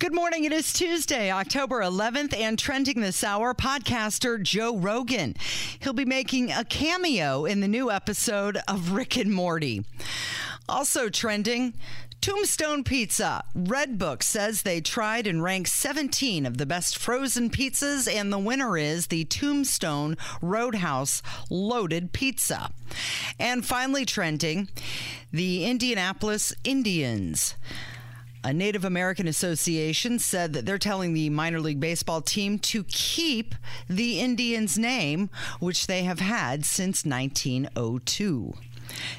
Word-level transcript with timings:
Good 0.00 0.14
morning. 0.14 0.44
It 0.44 0.52
is 0.52 0.72
Tuesday, 0.72 1.32
October 1.32 1.80
11th, 1.80 2.32
and 2.32 2.56
trending 2.56 3.00
this 3.00 3.24
hour, 3.24 3.52
podcaster 3.52 4.40
Joe 4.40 4.76
Rogan. 4.76 5.34
He'll 5.80 5.92
be 5.92 6.04
making 6.04 6.52
a 6.52 6.64
cameo 6.64 7.44
in 7.44 7.58
the 7.58 7.66
new 7.66 7.90
episode 7.90 8.58
of 8.68 8.92
Rick 8.92 9.16
and 9.16 9.34
Morty. 9.34 9.84
Also 10.68 11.08
trending, 11.08 11.74
Tombstone 12.20 12.84
Pizza. 12.84 13.42
Redbook 13.56 14.22
says 14.22 14.62
they 14.62 14.80
tried 14.80 15.26
and 15.26 15.42
ranked 15.42 15.70
17 15.70 16.46
of 16.46 16.58
the 16.58 16.66
best 16.66 16.96
frozen 16.96 17.50
pizzas, 17.50 18.08
and 18.08 18.32
the 18.32 18.38
winner 18.38 18.78
is 18.78 19.08
the 19.08 19.24
Tombstone 19.24 20.16
Roadhouse 20.40 21.22
Loaded 21.50 22.12
Pizza. 22.12 22.70
And 23.36 23.66
finally, 23.66 24.04
trending, 24.04 24.68
the 25.32 25.64
Indianapolis 25.64 26.54
Indians. 26.62 27.56
A 28.44 28.52
Native 28.52 28.84
American 28.84 29.26
association 29.26 30.18
said 30.18 30.52
that 30.52 30.64
they're 30.64 30.78
telling 30.78 31.12
the 31.12 31.28
minor 31.28 31.60
league 31.60 31.80
baseball 31.80 32.20
team 32.20 32.58
to 32.60 32.84
keep 32.84 33.54
the 33.88 34.20
Indians' 34.20 34.78
name, 34.78 35.28
which 35.58 35.86
they 35.86 36.04
have 36.04 36.20
had 36.20 36.64
since 36.64 37.04
1902. 37.04 38.54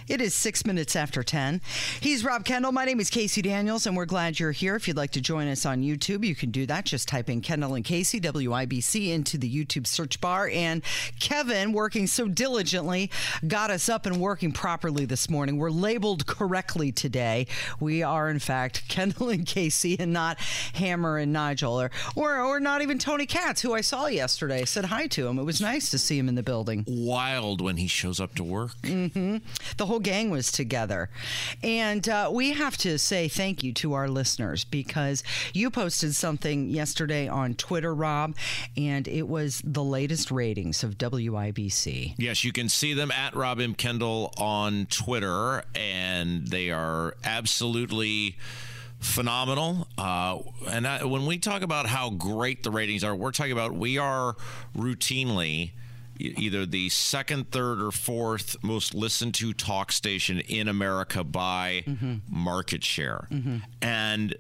It 0.08 0.22
is 0.22 0.34
six 0.34 0.66
minutes 0.66 0.96
after 0.96 1.24
10. 1.24 1.62
He's 2.00 2.24
Rob 2.24 2.46
Kendall. 2.46 2.72
My 2.72 2.86
name 2.86 3.00
is 3.00 3.10
Casey 3.10 3.42
Daniels, 3.42 3.86
and 3.86 3.96
we're 3.96 4.06
glad 4.06 4.40
you're 4.40 4.52
here. 4.52 4.76
If 4.76 4.88
you'd 4.88 4.98
like 4.98 5.12
to 5.12 5.22
join 5.22 5.48
us 5.48 5.66
on 5.66 5.84
YouTube, 5.84 6.26
you 6.26 6.36
can 6.36 6.52
do 6.52 6.66
that. 6.66 6.86
Just 6.86 7.08
type 7.08 7.30
in 7.30 7.42
Kendall 7.42 7.76
and 7.76 7.86
Casey, 7.86 8.20
WIBC, 8.20 9.10
into 9.10 9.38
the 9.38 9.50
YouTube 9.50 9.86
search 9.86 10.20
bar. 10.20 10.50
And 10.52 10.82
Kevin, 11.20 11.74
working 11.74 12.08
so 12.08 12.28
diligently, 12.28 13.12
got 13.48 13.70
us 13.70 13.90
up 13.90 14.06
and 14.06 14.20
working 14.20 14.52
properly 14.52 15.06
this 15.06 15.30
morning. 15.30 15.58
We're 15.58 15.72
labeled 15.72 16.26
correctly 16.26 16.92
today. 16.92 17.48
We 17.80 18.04
are, 18.04 18.30
in 18.30 18.40
fact, 18.40 18.86
Kendall 18.88 19.30
and 19.30 19.46
Casey, 19.46 20.00
and 20.00 20.14
not 20.14 20.40
Hammer 20.74 21.18
and 21.18 21.32
Nigel, 21.34 21.80
or, 21.80 21.92
or, 22.16 22.40
or 22.40 22.60
not 22.60 22.82
even 22.82 22.98
Tony 22.98 23.26
Katz, 23.26 23.62
who 23.62 23.74
I 23.74 23.82
saw 23.82 24.08
yesterday. 24.08 24.62
I 24.62 24.66
said 24.66 24.86
hi 24.86 25.08
to 25.08 25.28
him. 25.28 25.38
It 25.40 25.44
was 25.44 25.62
nice 25.62 25.90
to 25.92 26.00
see 26.00 26.18
him 26.18 26.28
in 26.28 26.36
the 26.36 26.44
building. 26.44 26.86
Wild 26.88 27.62
when 27.62 27.78
he 27.78 27.88
shows 27.88 28.20
up 28.20 28.36
to 28.36 28.44
work. 28.44 28.72
Mm-hmm. 28.84 29.38
The 29.78 29.86
whole 29.86 30.00
gang 30.00 30.30
was 30.30 30.52
together. 30.52 31.10
And 31.64 32.08
uh, 32.08 32.30
we 32.34 32.54
have 32.54 32.78
to 32.78 32.98
say 32.98 33.28
thank 33.28 33.64
you 33.64 33.74
to 33.74 33.94
our 33.94 34.08
listeners 34.08 34.64
because 34.64 35.24
you 35.54 35.70
posted 35.70 36.16
something 36.16 36.70
yesterday 36.70 37.28
on 37.28 37.56
Twitter, 37.56 37.94
Rob, 37.94 38.36
and 38.78 39.08
it 39.08 39.28
was 39.28 39.62
the 39.64 39.84
latest 39.84 40.32
ratings 40.32 40.84
of 40.84 40.98
WIBC. 40.98 42.16
Yes, 42.18 42.44
you 42.44 42.52
can 42.52 42.70
see 42.70 42.94
them 42.94 43.12
at 43.12 43.36
Rob 43.36 43.60
M. 43.60 43.76
Kendall 43.76 44.34
on 44.38 44.88
Twitter, 44.88 45.64
and 45.76 46.48
they 46.48 46.72
are 46.72 47.16
absolutely 47.24 48.38
phenomenal. 49.00 49.88
Uh, 49.98 50.40
and 50.68 50.88
I, 50.88 51.06
when 51.06 51.26
we 51.26 51.38
talk 51.38 51.62
about 51.62 51.86
how 51.86 52.10
great 52.10 52.64
the 52.64 52.72
ratings 52.72 53.04
are, 53.04 53.16
we're 53.16 53.32
talking 53.32 53.52
about 53.52 53.74
we 53.74 53.98
are 53.98 54.36
routinely 54.78 55.72
either 56.20 56.66
the 56.66 56.90
second, 56.90 57.52
third, 57.52 57.82
or 57.82 57.92
fourth 57.92 58.62
most 58.62 58.94
listened 58.94 59.34
to 59.36 59.54
talk 59.54 59.92
station 59.92 60.40
in 60.42 60.68
America 60.68 61.24
by 61.24 61.84
mm-hmm. 61.88 62.16
market 62.30 62.84
share. 62.84 63.28
Mm-hmm. 63.32 63.58
And 63.82 64.36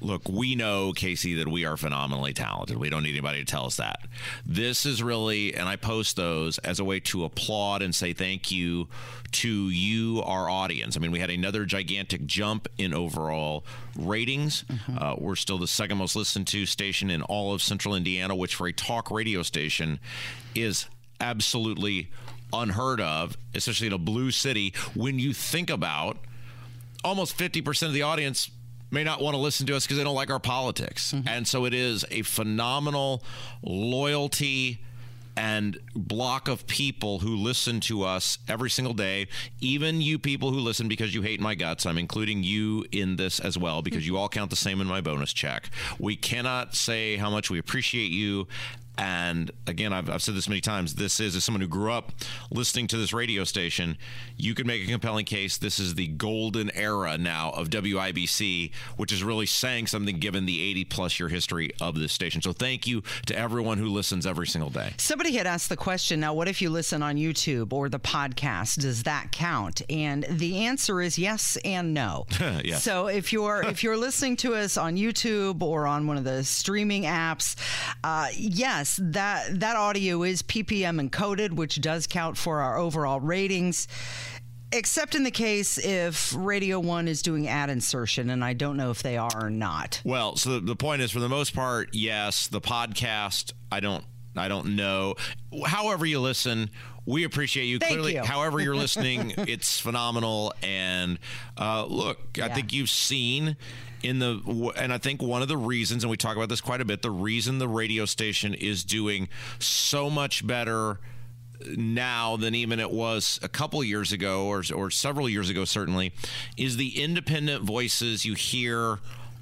look, 0.00 0.28
we 0.28 0.54
know, 0.54 0.92
Casey, 0.92 1.34
that 1.34 1.48
we 1.48 1.64
are 1.64 1.76
phenomenally 1.76 2.32
talented. 2.32 2.78
We 2.78 2.90
don't 2.90 3.02
need 3.02 3.10
anybody 3.10 3.40
to 3.40 3.44
tell 3.44 3.66
us 3.66 3.76
that. 3.76 4.00
This 4.44 4.86
is 4.86 5.02
really, 5.02 5.54
and 5.54 5.68
I 5.68 5.76
post 5.76 6.16
those 6.16 6.58
as 6.58 6.80
a 6.80 6.84
way 6.84 7.00
to 7.00 7.24
applaud 7.24 7.82
and 7.82 7.94
say 7.94 8.12
thank 8.12 8.50
you 8.50 8.88
to 9.32 9.68
you, 9.68 10.22
our 10.24 10.48
audience. 10.50 10.96
I 10.96 11.00
mean, 11.00 11.12
we 11.12 11.20
had 11.20 11.30
another 11.30 11.64
gigantic 11.64 12.26
jump 12.26 12.66
in 12.78 12.92
overall 12.92 13.64
ratings. 13.96 14.64
Mm-hmm. 14.64 14.98
Uh, 14.98 15.14
we're 15.16 15.36
still 15.36 15.58
the 15.58 15.68
second 15.68 15.98
most 15.98 16.16
listened 16.16 16.48
to 16.48 16.66
station 16.66 17.10
in 17.10 17.22
all 17.22 17.54
of 17.54 17.62
central 17.62 17.94
Indiana, 17.94 18.34
which 18.34 18.56
for 18.56 18.66
a 18.66 18.72
talk 18.72 19.10
radio 19.10 19.42
station 19.42 20.00
is 20.54 20.86
absolutely 21.20 22.10
unheard 22.52 23.00
of, 23.00 23.36
especially 23.54 23.86
in 23.88 23.92
a 23.92 23.98
blue 23.98 24.30
city. 24.30 24.74
When 24.94 25.18
you 25.18 25.32
think 25.32 25.70
about 25.70 26.18
almost 27.04 27.36
50% 27.36 27.86
of 27.86 27.92
the 27.92 28.02
audience 28.02 28.50
may 28.90 29.04
not 29.04 29.22
want 29.22 29.34
to 29.34 29.40
listen 29.40 29.66
to 29.66 29.76
us 29.76 29.84
because 29.84 29.98
they 29.98 30.04
don't 30.04 30.14
like 30.14 30.30
our 30.30 30.40
politics. 30.40 31.12
Mm-hmm. 31.12 31.28
And 31.28 31.46
so 31.46 31.64
it 31.64 31.74
is 31.74 32.04
a 32.10 32.22
phenomenal 32.22 33.22
loyalty 33.62 34.80
and 35.36 35.78
block 35.94 36.48
of 36.48 36.66
people 36.66 37.20
who 37.20 37.36
listen 37.36 37.80
to 37.80 38.02
us 38.02 38.38
every 38.48 38.68
single 38.68 38.92
day. 38.92 39.28
Even 39.60 40.00
you 40.00 40.18
people 40.18 40.50
who 40.50 40.58
listen 40.58 40.88
because 40.88 41.14
you 41.14 41.22
hate 41.22 41.40
my 41.40 41.54
guts, 41.54 41.86
I'm 41.86 41.98
including 41.98 42.42
you 42.42 42.84
in 42.92 43.16
this 43.16 43.40
as 43.40 43.56
well 43.56 43.80
because 43.80 44.06
you 44.06 44.16
all 44.16 44.28
count 44.28 44.50
the 44.50 44.56
same 44.56 44.80
in 44.80 44.86
my 44.86 45.00
bonus 45.00 45.32
check. 45.32 45.70
We 45.98 46.16
cannot 46.16 46.74
say 46.74 47.16
how 47.16 47.30
much 47.30 47.48
we 47.48 47.58
appreciate 47.58 48.10
you 48.10 48.48
and 49.00 49.50
again, 49.66 49.94
I've, 49.94 50.10
I've, 50.10 50.20
said 50.20 50.34
this 50.34 50.46
many 50.46 50.60
times. 50.60 50.96
This 50.96 51.20
is, 51.20 51.34
as 51.34 51.42
someone 51.42 51.62
who 51.62 51.68
grew 51.68 51.90
up 51.90 52.12
listening 52.50 52.86
to 52.88 52.98
this 52.98 53.14
radio 53.14 53.44
station, 53.44 53.96
you 54.36 54.54
could 54.54 54.66
make 54.66 54.82
a 54.82 54.86
compelling 54.86 55.24
case. 55.24 55.56
This 55.56 55.78
is 55.78 55.94
the 55.94 56.06
golden 56.06 56.70
era 56.76 57.16
now 57.16 57.48
of 57.52 57.70
WIBC, 57.70 58.72
which 58.98 59.10
is 59.10 59.24
really 59.24 59.46
saying 59.46 59.86
something 59.86 60.18
given 60.18 60.44
the 60.44 60.62
80 60.62 60.84
plus 60.84 61.18
year 61.18 61.30
history 61.30 61.70
of 61.80 61.98
this 61.98 62.12
station. 62.12 62.42
So 62.42 62.52
thank 62.52 62.86
you 62.86 63.02
to 63.24 63.34
everyone 63.34 63.78
who 63.78 63.88
listens 63.88 64.26
every 64.26 64.46
single 64.46 64.68
day. 64.68 64.92
Somebody 64.98 65.32
had 65.32 65.46
asked 65.46 65.70
the 65.70 65.78
question 65.78 66.20
now, 66.20 66.34
what 66.34 66.46
if 66.46 66.60
you 66.60 66.68
listen 66.68 67.02
on 67.02 67.16
YouTube 67.16 67.72
or 67.72 67.88
the 67.88 68.00
podcast? 68.00 68.82
Does 68.82 69.04
that 69.04 69.32
count? 69.32 69.80
And 69.88 70.26
the 70.28 70.66
answer 70.66 71.00
is 71.00 71.18
yes 71.18 71.56
and 71.64 71.94
no. 71.94 72.26
yes. 72.62 72.82
So 72.82 73.06
if 73.06 73.32
you're 73.32 73.62
if 73.62 73.82
you're 73.82 73.96
listening 73.96 74.36
to 74.38 74.56
us 74.56 74.76
on 74.76 74.96
YouTube 74.96 75.62
or 75.62 75.86
on 75.86 76.06
one 76.06 76.18
of 76.18 76.24
the 76.24 76.44
streaming 76.44 77.04
apps, 77.04 77.56
uh, 78.04 78.28
yes 78.36 78.89
yes, 78.98 79.12
that 79.14 79.60
that 79.60 79.76
audio 79.76 80.22
is 80.22 80.42
PPM 80.42 81.08
encoded, 81.08 81.52
which 81.52 81.80
does 81.80 82.06
count 82.06 82.36
for 82.36 82.60
our 82.60 82.78
overall 82.78 83.20
ratings. 83.20 83.88
Except 84.72 85.16
in 85.16 85.24
the 85.24 85.32
case 85.32 85.78
if 85.78 86.32
Radio 86.36 86.78
One 86.78 87.08
is 87.08 87.22
doing 87.22 87.48
ad 87.48 87.70
insertion, 87.70 88.30
and 88.30 88.44
I 88.44 88.52
don't 88.52 88.76
know 88.76 88.90
if 88.90 89.02
they 89.02 89.16
are 89.16 89.30
or 89.34 89.50
not. 89.50 90.00
Well, 90.04 90.36
so 90.36 90.60
the 90.60 90.76
point 90.76 91.02
is, 91.02 91.10
for 91.10 91.18
the 91.18 91.28
most 91.28 91.54
part, 91.54 91.88
yes. 91.92 92.46
The 92.46 92.60
podcast, 92.60 93.52
I 93.72 93.80
don't, 93.80 94.04
I 94.36 94.48
don't 94.48 94.76
know. 94.76 95.16
However 95.66 96.06
you 96.06 96.20
listen, 96.20 96.70
we 97.06 97.24
appreciate 97.24 97.64
you. 97.64 97.78
Thank 97.78 97.92
Clearly, 97.92 98.14
you. 98.14 98.24
however 98.24 98.60
you're 98.60 98.76
listening, 98.86 99.34
it's 99.36 99.80
phenomenal. 99.80 100.52
And 100.62 101.18
uh, 101.58 101.86
look, 101.86 102.38
yeah. 102.38 102.46
I 102.46 102.48
think 102.48 102.72
you've 102.72 102.90
seen 102.90 103.56
in 104.02 104.18
the 104.18 104.72
and 104.76 104.92
I 104.92 104.98
think 104.98 105.20
one 105.20 105.42
of 105.42 105.48
the 105.48 105.56
reasons 105.56 106.04
and 106.04 106.10
we 106.10 106.16
talk 106.16 106.36
about 106.36 106.48
this 106.48 106.60
quite 106.60 106.80
a 106.80 106.86
bit 106.86 107.02
the 107.02 107.10
reason 107.10 107.58
the 107.58 107.68
radio 107.68 108.06
station 108.06 108.54
is 108.54 108.82
doing 108.82 109.28
so 109.58 110.08
much 110.08 110.46
better 110.46 110.98
now 111.76 112.36
than 112.36 112.54
even 112.54 112.80
it 112.80 112.90
was 112.90 113.38
a 113.42 113.48
couple 113.48 113.84
years 113.84 114.12
ago 114.12 114.46
or 114.46 114.62
or 114.74 114.90
several 114.90 115.28
years 115.28 115.50
ago 115.50 115.66
certainly 115.66 116.12
is 116.56 116.78
the 116.78 117.02
independent 117.02 117.62
voices 117.62 118.24
you 118.24 118.32
hear 118.34 118.98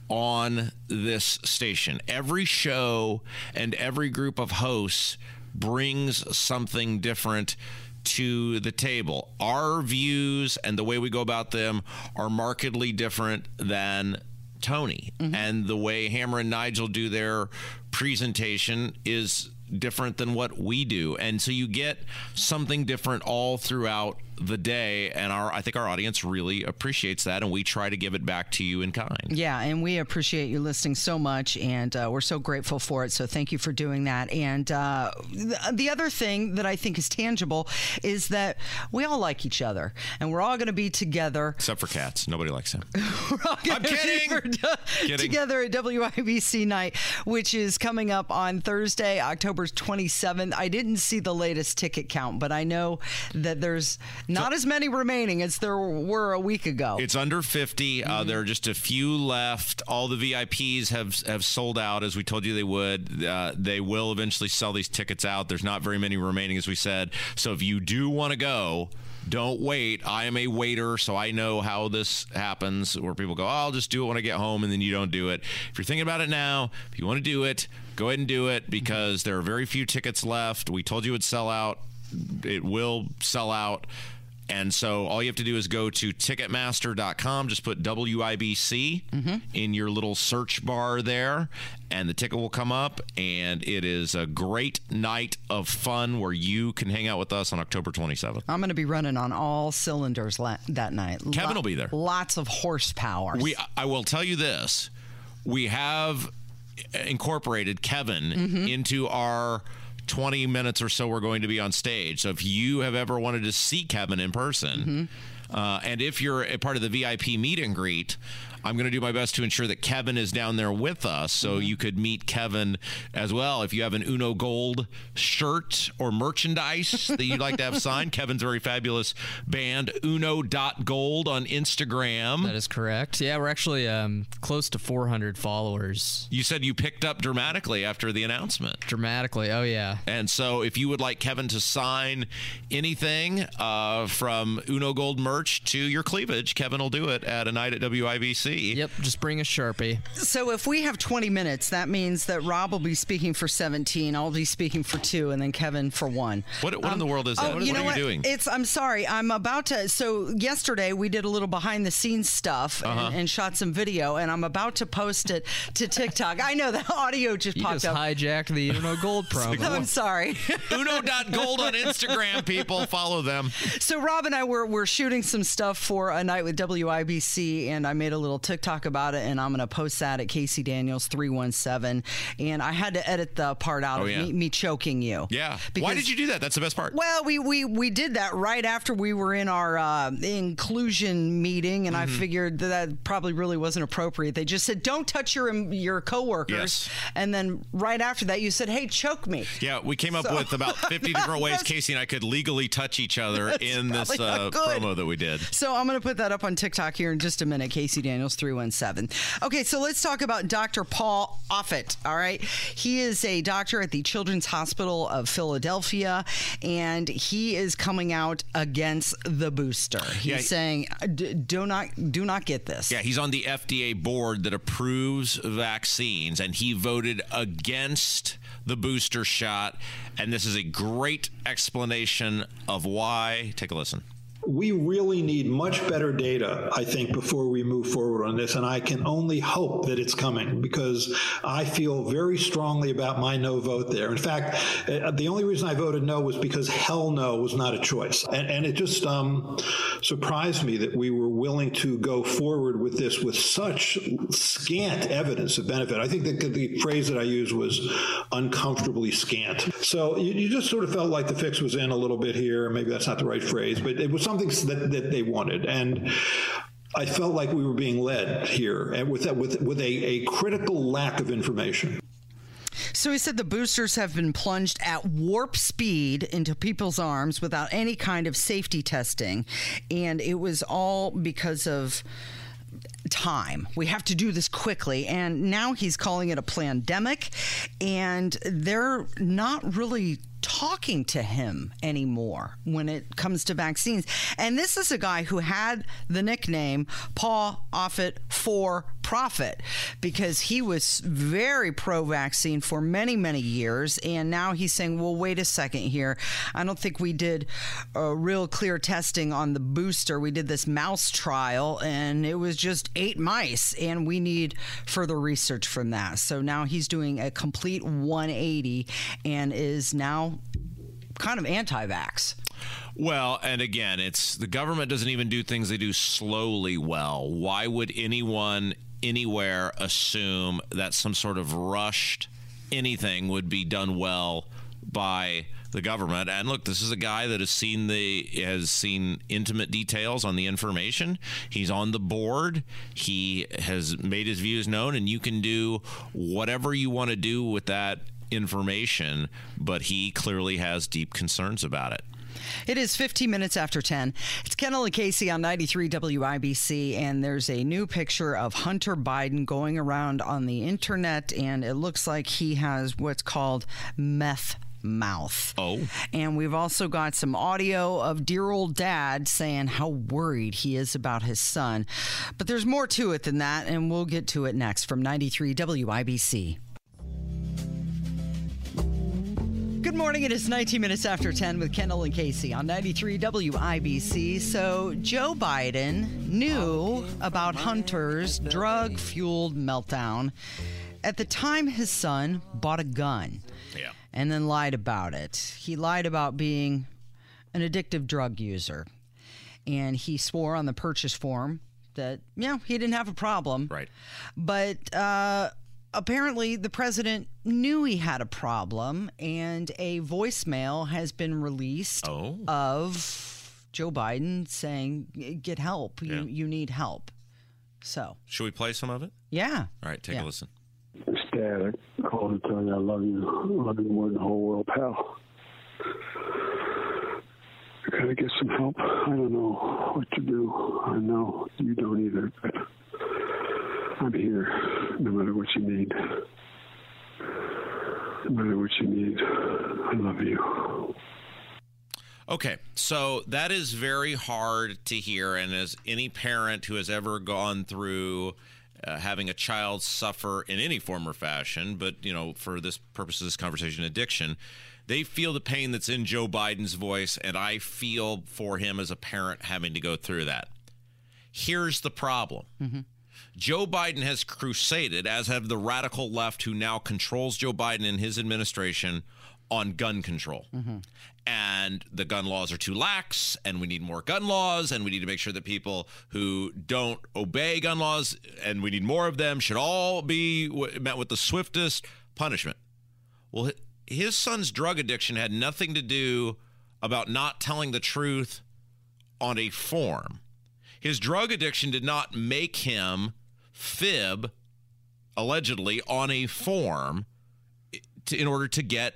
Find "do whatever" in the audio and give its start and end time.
345.41-346.75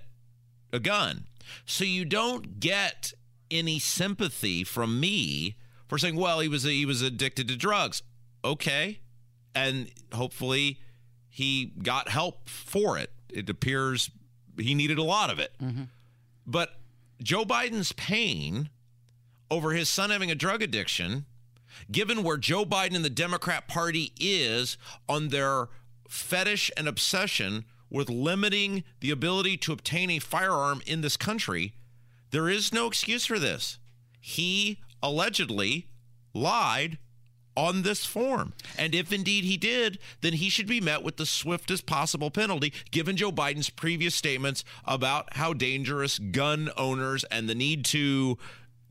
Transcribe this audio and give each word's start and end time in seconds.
a 0.73 0.79
gun. 0.79 1.25
So 1.67 1.85
you 1.85 2.05
don't 2.05 2.61
get 2.61 3.13
any 3.51 3.79
sympathy 3.79 4.65
from 4.65 5.01
me 5.01 5.57
for 5.89 5.99
saying, 5.99 6.17
"Well, 6.17 6.41
he 6.41 6.49
was 6.49 6.63
he 6.63 6.87
was 6.87 7.03
addicted 7.03 7.49
to 7.49 7.57
drugs." 7.57 8.03
Okay, 8.45 9.01
and 9.55 9.91
hopefully 10.13 10.81
he 11.29 11.73
got 11.83 12.09
help 12.09 12.49
for 12.49 12.99
it. 12.99 13.11
It 13.29 13.49
appears 13.49 14.11
he 14.59 14.75
needed 14.75 14.99
a 14.99 15.03
lot 15.03 15.31
of 15.31 15.39
it. 15.39 15.53
Mm-hmm. 15.63 15.85
But 16.47 16.71
Joe 17.23 17.45
Biden's 17.45 17.93
pain 17.93 18.69
over 19.51 19.73
his 19.73 19.89
son 19.89 20.11
having 20.11 20.31
a 20.31 20.35
drug 20.35 20.63
addiction, 20.63 21.27
given 21.91 22.23
where 22.23 22.37
Joe 22.37 22.65
Biden 22.65 22.95
and 22.97 23.05
the 23.05 23.11
Democrat 23.11 23.69
Party 23.69 24.13
is 24.19 24.77
on 25.09 25.29
their 25.29 25.69
fetish 26.09 26.71
and 26.77 26.89
obsession 26.89 27.65
with 27.91 28.09
limiting 28.09 28.85
the 29.01 29.11
ability 29.11 29.57
to 29.59 29.73
obtain 29.73 30.11
a 30.11 30.19
firearm 30.19 30.83
in 30.87 31.01
this 31.01 31.17
country, 31.17 31.75
there 32.31 32.49
is 32.49 32.73
no 32.73 32.87
excuse 32.87 33.27
for 33.27 33.39
this. 33.39 33.79
He 34.21 34.81
allegedly 35.03 35.89
lied 36.33 36.99
on 37.57 37.83
this 37.83 38.07
form. 38.07 38.55
And 38.79 38.95
if 38.95 39.13
indeed 39.13 39.45
he 39.45 39.57
did, 39.57 39.99
then 40.21 40.35
he 40.35 40.49
should 40.49 40.67
be 40.67 40.81
met 40.81 41.03
with 41.03 41.17
the 41.17 41.27
swiftest 41.27 41.87
possible 41.87 42.31
penalty, 42.31 42.73
given 42.91 43.17
Joe 43.17 43.33
Biden's 43.33 43.71
previous 43.71 44.15
statements 44.15 44.65
about 44.85 45.37
how 45.37 45.53
dangerous 45.53 46.19
gun 46.19 46.71
owners 46.77 47.25
and 47.25 47.49
the 47.49 47.55
need 47.55 47.85
to 47.87 48.39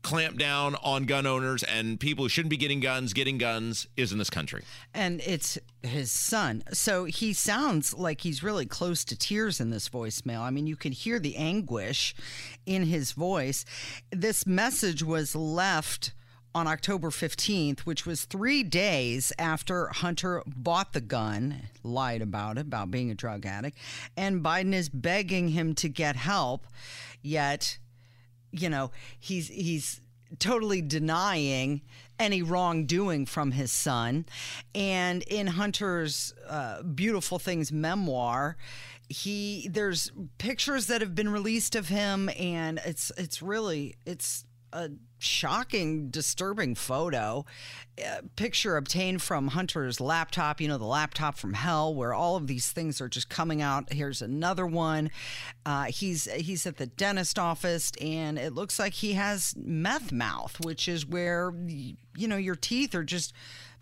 clamp 0.02 0.36
down 0.36 0.74
on 0.82 1.04
gun 1.04 1.26
owners 1.26 1.62
and 1.62 1.98
people 2.00 2.24
who 2.24 2.28
shouldn't 2.28 2.50
be 2.50 2.56
getting 2.56 2.80
guns 2.80 3.12
getting 3.12 3.38
guns 3.38 3.86
is 3.96 4.12
in 4.12 4.18
this 4.18 4.30
country. 4.30 4.62
and 4.94 5.20
it's 5.20 5.58
his 5.82 6.10
son. 6.12 6.62
So 6.72 7.04
he 7.04 7.32
sounds 7.32 7.94
like 7.94 8.20
he's 8.20 8.42
really 8.42 8.66
close 8.66 9.04
to 9.06 9.16
tears 9.16 9.60
in 9.60 9.70
this 9.70 9.88
voicemail. 9.88 10.40
I 10.40 10.50
mean, 10.50 10.66
you 10.66 10.76
can 10.76 10.92
hear 10.92 11.18
the 11.18 11.36
anguish 11.36 12.14
in 12.66 12.84
his 12.84 13.12
voice. 13.12 13.64
This 14.10 14.46
message 14.46 15.02
was 15.02 15.34
left 15.34 16.12
on 16.54 16.66
October 16.66 17.08
15th, 17.08 17.80
which 17.80 18.04
was 18.04 18.24
three 18.24 18.62
days 18.62 19.32
after 19.38 19.88
Hunter 19.88 20.42
bought 20.46 20.92
the 20.92 21.00
gun, 21.00 21.62
lied 21.82 22.20
about 22.20 22.58
it, 22.58 22.62
about 22.62 22.90
being 22.90 23.10
a 23.10 23.14
drug 23.14 23.46
addict, 23.46 23.78
and 24.16 24.42
Biden 24.44 24.74
is 24.74 24.88
begging 24.90 25.48
him 25.48 25.74
to 25.76 25.88
get 25.88 26.14
help. 26.16 26.66
Yet, 27.22 27.78
you 28.52 28.68
know, 28.68 28.90
he's 29.18 29.48
he's 29.48 30.00
totally 30.38 30.80
denying 30.80 31.82
any 32.18 32.42
wrongdoing 32.42 33.26
from 33.26 33.52
his 33.52 33.72
son. 33.72 34.24
And 34.74 35.22
in 35.24 35.48
Hunter's 35.48 36.32
uh, 36.48 36.82
Beautiful 36.82 37.38
Things 37.38 37.72
memoir, 37.72 38.56
he 39.08 39.68
there's 39.70 40.12
pictures 40.38 40.86
that 40.86 41.00
have 41.00 41.14
been 41.14 41.28
released 41.28 41.74
of 41.74 41.88
him, 41.88 42.30
and 42.38 42.80
it's 42.84 43.10
it's 43.16 43.42
really 43.42 43.96
it's 44.06 44.44
a 44.72 44.90
shocking, 45.18 46.08
disturbing 46.08 46.74
photo. 46.74 47.44
A 47.98 48.22
picture 48.36 48.76
obtained 48.76 49.22
from 49.22 49.48
Hunter's 49.48 50.00
laptop, 50.00 50.60
you 50.60 50.68
know, 50.68 50.78
the 50.78 50.84
laptop 50.84 51.36
from 51.36 51.52
hell, 51.54 51.94
where 51.94 52.14
all 52.14 52.36
of 52.36 52.46
these 52.46 52.72
things 52.72 53.00
are 53.00 53.08
just 53.08 53.28
coming 53.28 53.62
out. 53.62 53.92
Here's 53.92 54.22
another 54.22 54.66
one. 54.66 55.10
Uh, 55.64 55.84
he's 55.84 56.24
he's 56.32 56.66
at 56.66 56.78
the 56.78 56.86
dentist 56.86 57.38
office, 57.38 57.92
and 58.00 58.38
it 58.38 58.54
looks 58.54 58.78
like 58.78 58.94
he 58.94 59.12
has 59.12 59.54
meth 59.56 60.10
mouth, 60.10 60.58
which 60.64 60.88
is 60.88 61.06
where 61.06 61.52
you 61.66 62.28
know 62.28 62.36
your 62.36 62.56
teeth 62.56 62.94
are 62.94 63.04
just 63.04 63.32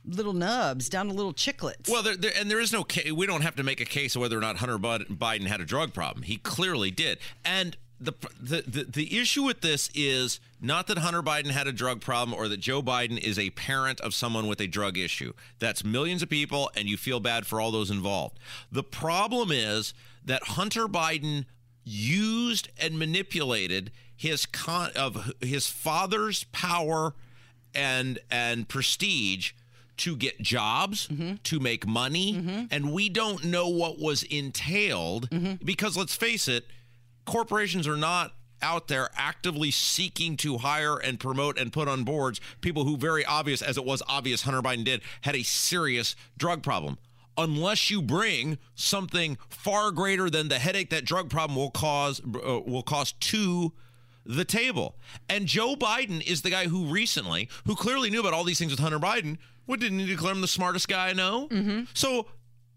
little 0.05 0.33
nubs 0.33 0.89
down 0.89 1.09
to 1.09 1.15
little 1.15 1.35
chiclets. 1.35 1.89
Well, 1.89 2.03
there, 2.03 2.17
there, 2.17 2.33
and 2.37 2.51
there 2.51 2.61
is 2.61 2.73
no. 2.73 2.85
We 3.15 3.27
don't 3.27 3.43
have 3.43 3.57
to 3.57 3.63
make 3.63 3.81
a 3.81 3.85
case 3.85 4.15
of 4.17 4.23
whether 4.23 4.37
or 4.37 4.41
not 4.41 4.57
Hunter 4.57 4.79
Biden 4.79 5.47
had 5.47 5.61
a 5.61 5.65
drug 5.65 5.95
problem. 5.95 6.23
He 6.23 6.37
clearly 6.37 6.91
did. 6.91 7.19
And 7.45 7.77
the, 8.01 8.13
the 8.41 8.63
the 8.67 8.85
the 8.85 9.19
issue 9.19 9.43
with 9.43 9.61
this 9.61 9.91
is 9.95 10.41
not 10.61 10.87
that 10.87 10.99
Hunter 10.99 11.23
Biden 11.23 11.51
had 11.51 11.67
a 11.67 11.73
drug 11.73 12.01
problem 12.01 12.37
or 12.37 12.49
that 12.49 12.59
Joe 12.61 12.83
Biden 12.83 13.19
is 13.19 13.39
a 13.39 13.51
parent 13.51 14.01
of 14.01 14.15
someone 14.15 14.47
with 14.47 14.61
a 14.61 14.67
drug 14.67 14.97
issue. 14.97 15.33
That's 15.59 15.85
millions 15.85 16.23
of 16.23 16.31
people, 16.31 16.71
and 16.75 16.89
you 16.89 16.97
feel 16.97 17.21
bad 17.21 17.47
for 17.47 17.61
all 17.61 17.71
those 17.71 17.91
involved. 17.91 18.39
The 18.73 18.83
problem 18.83 19.51
is 19.53 19.93
that 20.25 20.43
Hunter 20.43 20.87
Biden 20.87 21.45
used 21.85 22.69
and 22.79 22.99
manipulated 22.99 23.91
his 24.17 24.47
con 24.47 24.91
of 24.97 25.33
his 25.41 25.67
father's 25.67 26.45
power 26.45 27.15
and 27.75 28.19
and 28.31 28.69
prestige 28.69 29.53
to 29.99 30.17
get 30.17 30.41
jobs, 30.41 31.09
mm-hmm. 31.09 31.35
to 31.43 31.61
make 31.61 31.87
money, 31.87 32.33
mm-hmm. 32.35 32.65
and 32.71 32.93
we 32.93 33.11
don't 33.11 33.45
know 33.45 33.69
what 33.69 33.99
was 33.99 34.23
entailed 34.23 35.29
mm-hmm. 35.29 35.63
because 35.63 35.95
let's 35.95 36.17
face 36.17 36.49
it, 36.49 36.65
corporations 37.25 37.87
are 37.89 37.97
not 37.97 38.33
out 38.63 38.89
there 38.89 39.09
actively 39.17 39.71
seeking 39.71 40.37
to 40.37 40.59
hire 40.59 40.99
and 40.99 41.19
promote 41.19 41.59
and 41.59 41.73
put 41.73 41.89
on 41.89 42.05
boards 42.05 42.41
people 42.61 42.85
who 42.85 42.97
very 42.97 43.25
obvious 43.25 43.63
as 43.63 43.79
it 43.79 43.85
was 43.87 44.03
obvious 44.07 44.43
Hunter 44.43 44.61
Biden 44.61 44.85
did 44.85 45.01
had 45.23 45.35
a 45.35 45.43
serious 45.43 46.15
drug 46.37 46.63
problem. 46.63 46.99
unless 47.37 47.91
you 47.91 48.03
bring 48.03 48.59
something 48.75 49.39
far 49.49 49.91
greater 49.91 50.29
than 50.29 50.49
the 50.49 50.59
headache 50.59 50.91
that 50.91 51.05
drug 51.05 51.31
problem 51.31 51.57
will 51.57 51.71
cause 51.71 52.21
uh, 52.21 52.61
will 52.67 52.83
cause 52.83 53.13
to 53.13 53.73
the 54.27 54.45
table. 54.45 54.97
And 55.29 55.47
Joe 55.47 55.75
Biden 55.75 56.25
is 56.27 56.43
the 56.43 56.51
guy 56.51 56.67
who 56.67 56.85
recently, 56.85 57.49
who 57.67 57.75
clearly 57.75 58.11
knew 58.11 58.21
about 58.21 58.35
all 58.35 58.45
these 58.45 58.59
things 58.59 58.71
with 58.71 58.81
Hunter 58.81 58.99
Biden, 58.99 59.39
what 59.67 59.81
didn't 59.81 60.01
he 60.01 60.07
declare 60.07 60.33
him 60.33 60.43
the 60.43 60.47
smartest 60.49 60.89
guy 60.89 61.09
I 61.09 61.13
know? 61.15 61.49
Mm-hmm. 61.49 61.85
So 61.95 62.27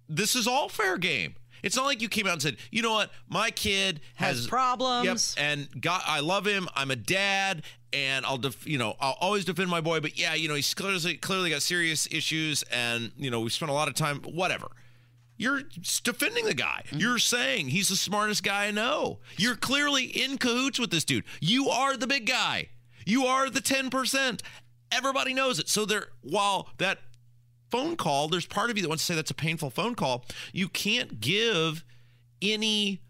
this 0.08 0.36
is 0.36 0.48
all 0.48 0.70
fair 0.70 0.98
game. 0.98 1.36
It's 1.64 1.76
not 1.76 1.86
like 1.86 2.02
you 2.02 2.10
came 2.10 2.28
out 2.28 2.34
and 2.34 2.42
said, 2.42 2.58
you 2.72 2.82
know 2.82 2.92
what, 2.92 3.12
my 3.28 3.50
kid 3.50 4.02
has, 4.16 4.38
Has 4.38 4.48
problems. 4.48 5.36
Yep, 5.38 5.46
and 5.46 5.82
God, 5.82 6.02
I 6.06 6.20
love 6.20 6.46
him. 6.46 6.68
I'm 6.76 6.92
a 6.92 6.96
dad, 6.96 7.64
and 7.92 8.26
I'll, 8.26 8.38
def- 8.38 8.68
you 8.68 8.78
know, 8.78 8.96
I'll 9.00 9.18
always 9.20 9.46
defend 9.46 9.70
my 9.70 9.82
boy. 9.82 10.02
But 10.02 10.18
yeah, 10.18 10.34
you 10.34 10.48
know, 10.48 10.56
he's 10.56 10.74
clearly 10.74 11.16
clearly 11.16 11.50
got 11.50 11.62
serious 11.62 12.08
issues, 12.12 12.64
and 12.72 13.12
you 13.18 13.32
know, 13.32 13.40
we 13.40 13.50
spent 13.50 13.72
a 13.72 13.74
lot 13.74 13.88
of 13.88 13.96
time. 13.96 14.20
Whatever. 14.20 14.68
You're 15.36 15.62
defending 16.04 16.46
the 16.46 16.54
guy. 16.54 16.84
Mm-hmm. 16.86 17.00
You're 17.00 17.18
saying 17.18 17.70
he's 17.70 17.90
the 17.90 17.96
smartest 17.96 18.44
guy 18.44 18.68
I 18.68 18.72
know. 18.72 19.20
You're 19.36 19.56
clearly 19.56 20.06
in 20.06 20.38
cahoots 20.38 20.80
with 20.80 20.92
this 20.92 21.04
dude. 21.04 21.24
You 21.42 21.70
are 21.70 21.98
the 21.98 22.06
big 22.06 22.28
guy. 22.28 22.70
You 23.06 23.26
are 23.26 23.50
the 23.50 23.60
10%. 23.60 24.42
Everybody 24.92 25.34
knows 25.34 25.60
it. 25.60 25.68
So 25.70 25.86
there 25.86 26.08
while 26.22 26.70
that 26.78 27.00
phone 27.74 27.96
call, 27.96 28.28
there's 28.28 28.46
part 28.46 28.70
of 28.70 28.78
you 28.78 28.84
that 28.84 28.90
wants 28.90 29.04
to 29.04 29.12
say 29.12 29.16
that's 29.16 29.32
a 29.32 29.34
painful 29.34 29.72
phone 29.72 29.96
call. 29.96 30.26
You 30.52 30.70
can't 30.70 31.20
give 31.20 31.84
any 32.40 33.02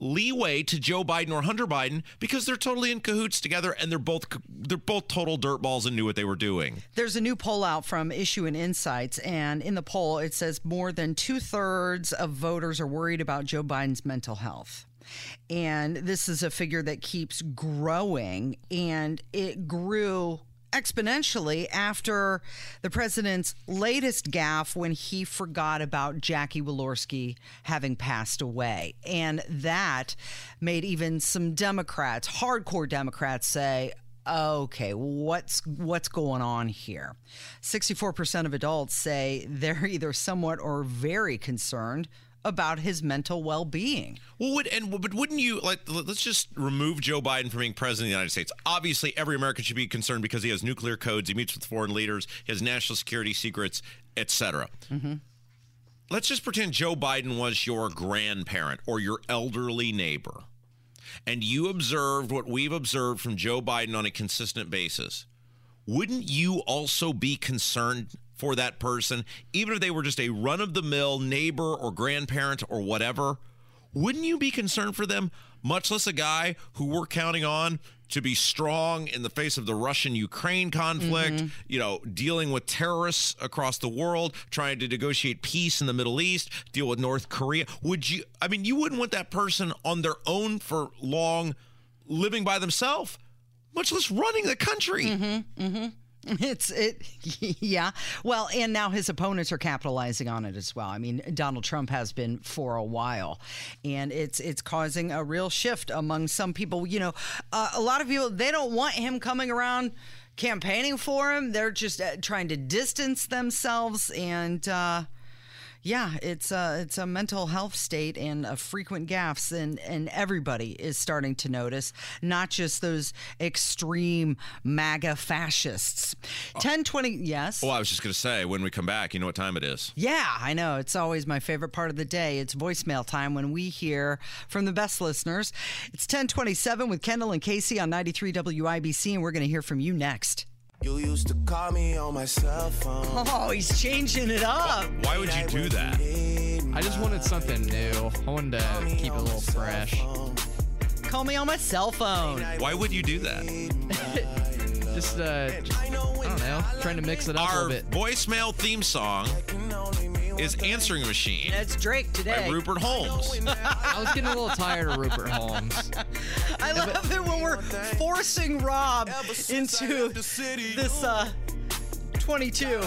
leeway 0.00 0.64
to 0.64 0.80
Joe 0.80 1.04
Biden 1.04 1.30
or 1.30 1.42
Hunter 1.42 1.64
Biden 1.64 2.02
because 2.18 2.44
they're 2.44 2.56
totally 2.56 2.90
in 2.90 2.98
cahoots 2.98 3.40
together 3.40 3.70
and 3.70 3.92
they're 3.92 4.00
both 4.00 4.26
they're 4.48 4.76
both 4.76 5.06
total 5.06 5.38
dirtballs 5.38 5.86
and 5.86 5.94
knew 5.94 6.04
what 6.04 6.16
they 6.16 6.24
were 6.24 6.34
doing. 6.34 6.82
There's 6.96 7.14
a 7.14 7.20
new 7.20 7.36
poll 7.36 7.62
out 7.62 7.86
from 7.86 8.10
Issue 8.10 8.46
and 8.46 8.56
Insights, 8.56 9.18
and 9.18 9.62
in 9.62 9.76
the 9.76 9.82
poll, 9.82 10.18
it 10.18 10.34
says 10.34 10.60
more 10.64 10.90
than 10.90 11.14
two 11.14 11.38
thirds 11.38 12.12
of 12.12 12.30
voters 12.30 12.80
are 12.80 12.88
worried 12.88 13.20
about 13.20 13.44
Joe 13.44 13.62
Biden's 13.62 14.04
mental 14.04 14.34
health. 14.34 14.86
And 15.48 15.98
this 15.98 16.28
is 16.28 16.42
a 16.42 16.50
figure 16.50 16.82
that 16.82 17.00
keeps 17.00 17.42
growing, 17.42 18.56
and 18.72 19.22
it 19.32 19.68
grew 19.68 20.40
exponentially 20.74 21.66
after 21.72 22.42
the 22.82 22.90
president's 22.90 23.54
latest 23.68 24.30
gaffe 24.30 24.74
when 24.74 24.92
he 24.92 25.24
forgot 25.24 25.80
about 25.80 26.20
Jackie 26.20 26.60
Walorski 26.60 27.36
having 27.62 27.96
passed 27.96 28.42
away. 28.42 28.94
And 29.06 29.42
that 29.48 30.16
made 30.60 30.84
even 30.84 31.20
some 31.20 31.54
Democrats, 31.54 32.28
hardcore 32.28 32.88
Democrats, 32.88 33.46
say, 33.46 33.92
okay, 34.26 34.94
what's 34.94 35.64
what's 35.66 36.08
going 36.08 36.42
on 36.42 36.68
here? 36.68 37.16
64% 37.62 38.46
of 38.46 38.54
adults 38.54 38.94
say 38.94 39.46
they're 39.48 39.86
either 39.86 40.12
somewhat 40.12 40.58
or 40.60 40.82
very 40.82 41.38
concerned 41.38 42.08
about 42.44 42.80
his 42.80 43.02
mental 43.02 43.42
well-being. 43.42 44.18
Well, 44.38 44.54
would 44.54 44.66
and 44.66 44.90
but 44.90 45.14
wouldn't 45.14 45.40
you 45.40 45.60
like? 45.60 45.80
Let's 45.88 46.22
just 46.22 46.48
remove 46.54 47.00
Joe 47.00 47.20
Biden 47.20 47.50
from 47.50 47.60
being 47.60 47.72
president 47.72 48.06
of 48.06 48.10
the 48.10 48.16
United 48.16 48.30
States. 48.30 48.52
Obviously, 48.66 49.16
every 49.16 49.36
American 49.36 49.64
should 49.64 49.76
be 49.76 49.86
concerned 49.86 50.22
because 50.22 50.42
he 50.42 50.50
has 50.50 50.62
nuclear 50.62 50.96
codes. 50.96 51.28
He 51.28 51.34
meets 51.34 51.54
with 51.54 51.64
foreign 51.64 51.94
leaders. 51.94 52.26
He 52.44 52.52
has 52.52 52.60
national 52.60 52.96
security 52.96 53.32
secrets, 53.32 53.82
etc. 54.16 54.68
Mm-hmm. 54.90 55.14
Let's 56.10 56.28
just 56.28 56.44
pretend 56.44 56.72
Joe 56.72 56.94
Biden 56.94 57.38
was 57.38 57.66
your 57.66 57.88
grandparent 57.88 58.80
or 58.86 59.00
your 59.00 59.20
elderly 59.28 59.90
neighbor, 59.90 60.44
and 61.26 61.42
you 61.42 61.68
observed 61.68 62.30
what 62.30 62.46
we've 62.46 62.72
observed 62.72 63.20
from 63.20 63.36
Joe 63.36 63.62
Biden 63.62 63.96
on 63.96 64.04
a 64.04 64.10
consistent 64.10 64.68
basis. 64.68 65.26
Wouldn't 65.86 66.30
you 66.30 66.58
also 66.66 67.12
be 67.12 67.36
concerned 67.36 68.08
for 68.44 68.54
that 68.54 68.78
person, 68.78 69.24
even 69.54 69.72
if 69.72 69.80
they 69.80 69.90
were 69.90 70.02
just 70.02 70.20
a 70.20 70.28
run 70.28 70.60
of 70.60 70.74
the 70.74 70.82
mill 70.82 71.18
neighbor 71.18 71.74
or 71.74 71.90
grandparent 71.90 72.62
or 72.68 72.82
whatever? 72.82 73.38
Wouldn't 73.94 74.24
you 74.24 74.36
be 74.36 74.50
concerned 74.50 74.96
for 74.96 75.06
them, 75.06 75.30
much 75.62 75.90
less 75.90 76.06
a 76.06 76.12
guy 76.12 76.56
who 76.74 76.84
we're 76.84 77.06
counting 77.06 77.42
on 77.42 77.80
to 78.10 78.20
be 78.20 78.34
strong 78.34 79.08
in 79.08 79.22
the 79.22 79.30
face 79.30 79.56
of 79.56 79.64
the 79.64 79.74
Russian 79.74 80.14
Ukraine 80.14 80.70
conflict, 80.70 81.36
mm-hmm. 81.36 81.46
you 81.66 81.78
know, 81.78 82.00
dealing 82.00 82.52
with 82.52 82.66
terrorists 82.66 83.34
across 83.40 83.78
the 83.78 83.88
world, 83.88 84.34
trying 84.50 84.78
to 84.80 84.88
negotiate 84.88 85.40
peace 85.40 85.80
in 85.80 85.86
the 85.86 85.94
Middle 85.94 86.20
East, 86.20 86.50
deal 86.70 86.86
with 86.86 86.98
North 86.98 87.30
Korea? 87.30 87.64
Would 87.82 88.10
you, 88.10 88.24
I 88.42 88.48
mean, 88.48 88.66
you 88.66 88.76
wouldn't 88.76 88.98
want 88.98 89.12
that 89.12 89.30
person 89.30 89.72
on 89.86 90.02
their 90.02 90.16
own 90.26 90.58
for 90.58 90.90
long, 91.00 91.54
living 92.06 92.44
by 92.44 92.58
themselves, 92.58 93.16
much 93.74 93.90
less 93.90 94.10
running 94.10 94.44
the 94.44 94.56
country. 94.56 95.06
Mm-hmm, 95.06 95.62
mm-hmm. 95.64 95.86
It's 96.26 96.70
it 96.70 97.02
yeah. 97.60 97.90
Well, 98.22 98.48
and 98.54 98.72
now 98.72 98.90
his 98.90 99.08
opponents 99.08 99.52
are 99.52 99.58
capitalizing 99.58 100.28
on 100.28 100.44
it 100.44 100.56
as 100.56 100.74
well. 100.74 100.88
I 100.88 100.98
mean, 100.98 101.22
Donald 101.34 101.64
Trump 101.64 101.90
has 101.90 102.12
been 102.12 102.38
for 102.38 102.76
a 102.76 102.84
while, 102.84 103.40
and 103.84 104.12
it's 104.12 104.40
it's 104.40 104.62
causing 104.62 105.12
a 105.12 105.22
real 105.22 105.50
shift 105.50 105.90
among 105.90 106.28
some 106.28 106.52
people. 106.52 106.86
You 106.86 107.00
know, 107.00 107.12
uh, 107.52 107.70
a 107.74 107.80
lot 107.80 108.00
of 108.00 108.08
people 108.08 108.30
they 108.30 108.50
don't 108.50 108.72
want 108.72 108.94
him 108.94 109.20
coming 109.20 109.50
around 109.50 109.92
campaigning 110.36 110.96
for 110.96 111.32
him. 111.32 111.52
They're 111.52 111.70
just 111.70 112.00
uh, 112.00 112.16
trying 112.20 112.48
to 112.48 112.56
distance 112.56 113.26
themselves 113.26 114.10
and 114.10 114.66
uh 114.68 115.04
yeah, 115.84 116.12
it's 116.22 116.50
a 116.50 116.78
it's 116.80 116.96
a 116.96 117.06
mental 117.06 117.48
health 117.48 117.74
state 117.74 118.16
and 118.16 118.46
a 118.46 118.56
frequent 118.56 119.06
gaffes, 119.06 119.52
and 119.52 119.78
and 119.80 120.08
everybody 120.08 120.72
is 120.72 120.96
starting 120.96 121.34
to 121.36 121.50
notice, 121.50 121.92
not 122.22 122.48
just 122.48 122.80
those 122.80 123.12
extreme 123.38 124.38
MAGA 124.64 125.14
fascists. 125.14 126.16
Oh. 126.54 126.60
Ten 126.60 126.84
twenty, 126.84 127.10
yes. 127.10 127.62
Well, 127.62 127.70
I 127.70 127.78
was 127.78 127.90
just 127.90 128.02
going 128.02 128.14
to 128.14 128.18
say, 128.18 128.46
when 128.46 128.62
we 128.62 128.70
come 128.70 128.86
back, 128.86 129.12
you 129.12 129.20
know 129.20 129.26
what 129.26 129.34
time 129.34 129.58
it 129.58 129.62
is. 129.62 129.92
Yeah, 129.94 130.26
I 130.40 130.54
know. 130.54 130.76
It's 130.76 130.96
always 130.96 131.26
my 131.26 131.38
favorite 131.38 131.70
part 131.70 131.90
of 131.90 131.96
the 131.96 132.06
day. 132.06 132.38
It's 132.38 132.54
voicemail 132.54 133.04
time 133.04 133.34
when 133.34 133.52
we 133.52 133.68
hear 133.68 134.18
from 134.48 134.64
the 134.64 134.72
best 134.72 135.02
listeners. 135.02 135.52
It's 135.92 136.04
1027 136.04 136.88
with 136.88 137.02
Kendall 137.02 137.32
and 137.32 137.42
Casey 137.42 137.78
on 137.78 137.90
93 137.90 138.32
WIBC, 138.32 139.12
and 139.12 139.22
we're 139.22 139.32
going 139.32 139.42
to 139.42 139.48
hear 139.48 139.62
from 139.62 139.80
you 139.80 139.92
next. 139.92 140.46
You 140.82 140.98
used 140.98 141.28
to 141.28 141.34
call 141.46 141.72
me 141.72 141.96
on 141.96 142.14
my 142.14 142.24
cell 142.24 142.70
phone. 142.70 143.04
Oh, 143.26 143.50
he's 143.50 143.80
changing 143.80 144.30
it 144.30 144.42
up. 144.42 144.86
Why 145.04 145.18
would 145.18 145.34
you 145.34 145.46
do 145.46 145.68
that? 145.70 145.94
I 146.74 146.80
just 146.80 146.98
wanted 147.00 147.22
something 147.22 147.62
new. 147.62 148.10
I 148.26 148.30
wanted 148.30 148.58
to 148.60 148.96
keep 148.96 149.12
it 149.12 149.16
a 149.16 149.20
little 149.20 149.40
fresh. 149.40 150.02
Call 151.02 151.24
me 151.24 151.36
on 151.36 151.46
my 151.46 151.56
cell 151.56 151.90
phone. 151.90 152.42
Why 152.58 152.74
would 152.74 152.92
you 152.92 153.02
do 153.02 153.18
that? 153.20 153.44
Just, 154.94 155.18
uh, 155.18 155.48
just, 155.60 155.76
I 155.82 155.88
don't 155.90 156.38
know, 156.38 156.62
trying 156.80 156.94
to 156.94 157.02
mix 157.02 157.26
it 157.26 157.34
up 157.34 157.52
a 157.52 157.54
little 157.56 157.68
bit. 157.68 157.90
voicemail 157.90 158.54
theme 158.54 158.80
song 158.80 159.26
is 160.38 160.56
Answering 160.62 161.06
Machine 161.06 161.50
That's 161.50 161.76
Drake 161.76 162.06
by 162.12 162.18
today. 162.18 162.50
Rupert 162.50 162.78
Holmes. 162.78 163.30
I 163.46 163.96
was 163.98 164.08
getting 164.14 164.26
a 164.26 164.28
little 164.34 164.48
tired 164.50 164.88
of 164.88 164.96
Rupert 164.98 165.28
Holmes. 165.30 165.90
I 166.60 166.72
love 166.72 167.10
it 167.12 167.20
when 167.24 167.40
we're 167.40 167.60
forcing 167.96 168.58
Rob 168.58 169.10
into 169.48 170.08
this 170.08 171.04
uh 171.04 171.30
22. 172.20 172.80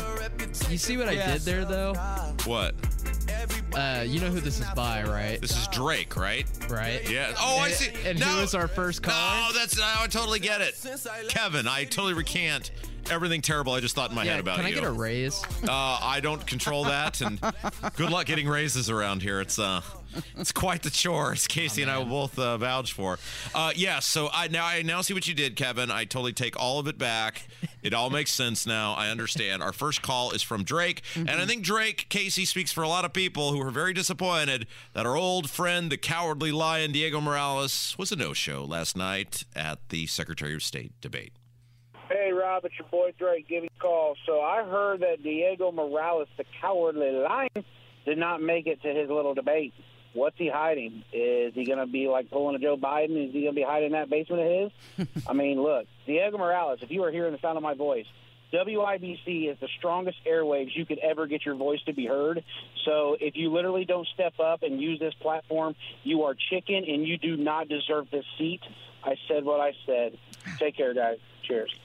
You 0.69 0.77
see 0.77 0.97
what 0.97 1.07
I 1.07 1.15
did 1.15 1.41
there, 1.41 1.63
though? 1.63 1.93
What? 2.45 2.73
Uh, 3.75 4.03
you 4.07 4.19
know 4.19 4.27
who 4.29 4.39
this 4.39 4.59
is 4.59 4.65
by, 4.75 5.03
right? 5.03 5.39
This 5.39 5.51
is 5.51 5.67
Drake, 5.67 6.15
right? 6.15 6.47
Right? 6.69 7.07
Yeah. 7.07 7.33
Oh, 7.39 7.59
I 7.59 7.67
And- 7.67 7.75
see. 7.75 7.91
and 8.05 8.19
no. 8.19 8.25
who 8.25 8.39
is 8.39 8.55
our 8.55 8.67
first 8.67 9.03
caller? 9.03 9.51
No, 9.53 9.59
that's 9.59 9.79
I 9.79 10.07
totally 10.07 10.39
get 10.39 10.61
it. 10.61 10.75
Kevin, 11.29 11.67
I 11.67 11.83
totally 11.83 12.15
recant 12.15 12.71
everything 13.11 13.41
terrible 13.41 13.73
I 13.73 13.79
just 13.79 13.95
thought 13.95 14.09
in 14.09 14.15
my 14.15 14.23
Yeah, 14.23 14.31
head 14.31 14.39
about 14.39 14.59
it. 14.59 14.63
can 14.63 14.71
I 14.71 14.73
get 14.73 14.83
a 14.83 14.91
raise? 14.91 15.43
Uh, 15.67 15.99
I 16.01 16.19
don't 16.21 16.45
control 16.47 16.85
that, 16.85 17.19
and 17.21 17.41
good 17.95 18.09
luck 18.09 18.25
getting 18.25 18.47
raises 18.47 18.89
around 18.89 19.21
here. 19.21 19.41
It's 19.41 19.59
uh, 19.59 19.81
it's 20.37 20.51
quite 20.53 20.81
the 20.83 20.89
chore. 20.89 21.33
As 21.33 21.45
Casey 21.45 21.81
and 21.81 21.91
I 21.91 21.97
will 21.97 22.05
both 22.05 22.39
uh, 22.39 22.57
vouch 22.57 22.93
for. 22.93 23.19
Uh, 23.53 23.71
yes. 23.75 24.05
so 24.05 24.29
I 24.31 24.47
now 24.47 24.65
I 24.65 24.81
now 24.81 25.01
see 25.01 25.13
what 25.13 25.27
you 25.27 25.33
did, 25.33 25.55
Kevin. 25.57 25.91
I 25.91 26.05
totally 26.05 26.31
take 26.31 26.57
all 26.59 26.79
of 26.79 26.87
it 26.87 26.97
back. 26.97 27.47
It 27.83 27.93
all 27.93 28.09
makes 28.09 28.31
sense 28.31 28.65
now. 28.65 28.93
I 28.93 29.09
understand. 29.09 29.61
Our 29.61 29.73
first 29.73 30.01
call 30.01 30.31
is 30.31 30.41
from 30.41 30.63
Drake, 30.63 31.01
and 31.15 31.29
I 31.29 31.45
think 31.45 31.63
Drake 31.63 32.07
Casey 32.09 32.45
speaks 32.45 32.71
for 32.71 32.83
a 32.83 32.87
lot 32.87 33.03
of 33.03 33.11
people 33.13 33.51
who 33.51 33.61
are 33.61 33.71
very 33.71 33.93
disappointed 33.93 34.67
that 34.93 35.05
our 35.05 35.17
old 35.17 35.49
friend, 35.49 35.91
the 35.91 35.97
cowardly 35.97 36.51
lion 36.51 36.91
Diego 36.93 37.19
Morales, 37.19 37.95
was 37.97 38.11
a 38.11 38.15
no-show 38.15 38.63
last 38.63 38.95
night 38.95 39.43
at 39.55 39.89
the 39.89 40.07
Secretary 40.07 40.53
of 40.53 40.63
State 40.63 40.93
debate. 41.01 41.33
Hey, 42.09 42.31
Rob, 42.31 42.63
it's 42.63 42.77
your 42.79 42.87
boy 42.87 43.13
Drake 43.19 43.49
giving 43.49 43.69
a 43.75 43.81
call. 43.81 44.15
So 44.25 44.39
I 44.39 44.63
heard 44.63 45.01
that 45.01 45.23
Diego 45.23 45.73
Morales, 45.73 46.29
the 46.37 46.45
cowardly 46.61 47.11
lion, 47.11 47.65
did 48.05 48.17
not 48.17 48.41
make 48.41 48.65
it 48.65 48.81
to 48.83 48.87
his 48.87 49.09
little 49.09 49.33
debate. 49.33 49.73
What's 50.13 50.37
he 50.37 50.49
hiding? 50.49 51.03
Is 51.11 51.53
he 51.53 51.65
going 51.65 51.79
to 51.79 51.85
be 51.85 52.07
like 52.07 52.31
pulling 52.31 52.55
a 52.55 52.59
Joe 52.59 52.77
Biden? 52.77 53.27
Is 53.27 53.33
he 53.33 53.41
going 53.41 53.53
to 53.53 53.59
be 53.59 53.65
hiding 53.67 53.87
in 53.87 53.91
that 53.91 54.09
basement 54.09 54.41
of 54.41 54.71
his? 54.97 55.23
I 55.27 55.33
mean, 55.33 55.61
look, 55.61 55.85
Diego 56.05 56.37
Morales, 56.37 56.79
if 56.81 56.91
you 56.91 57.03
are 57.03 57.11
hearing 57.11 57.33
the 57.33 57.39
sound 57.39 57.57
of 57.57 57.63
my 57.63 57.73
voice, 57.73 58.05
WIBC 58.53 59.51
is 59.51 59.59
the 59.59 59.67
strongest 59.77 60.17
airwaves 60.25 60.69
you 60.73 60.85
could 60.85 60.99
ever 60.99 61.27
get 61.27 61.45
your 61.45 61.55
voice 61.55 61.81
to 61.87 61.93
be 61.93 62.05
heard. 62.05 62.41
So 62.85 63.17
if 63.19 63.35
you 63.35 63.51
literally 63.51 63.83
don't 63.83 64.07
step 64.13 64.39
up 64.39 64.63
and 64.63 64.81
use 64.81 64.97
this 64.99 65.13
platform, 65.15 65.75
you 66.03 66.23
are 66.23 66.35
chicken 66.49 66.85
and 66.87 67.05
you 67.05 67.17
do 67.17 67.35
not 67.35 67.67
deserve 67.67 68.09
this 68.09 68.25
seat. 68.37 68.61
I 69.03 69.15
said 69.27 69.43
what 69.43 69.59
I 69.59 69.73
said. 69.85 70.17
Take 70.57 70.77
care, 70.77 70.93
guys. 70.93 71.17
Cheers. 71.43 71.75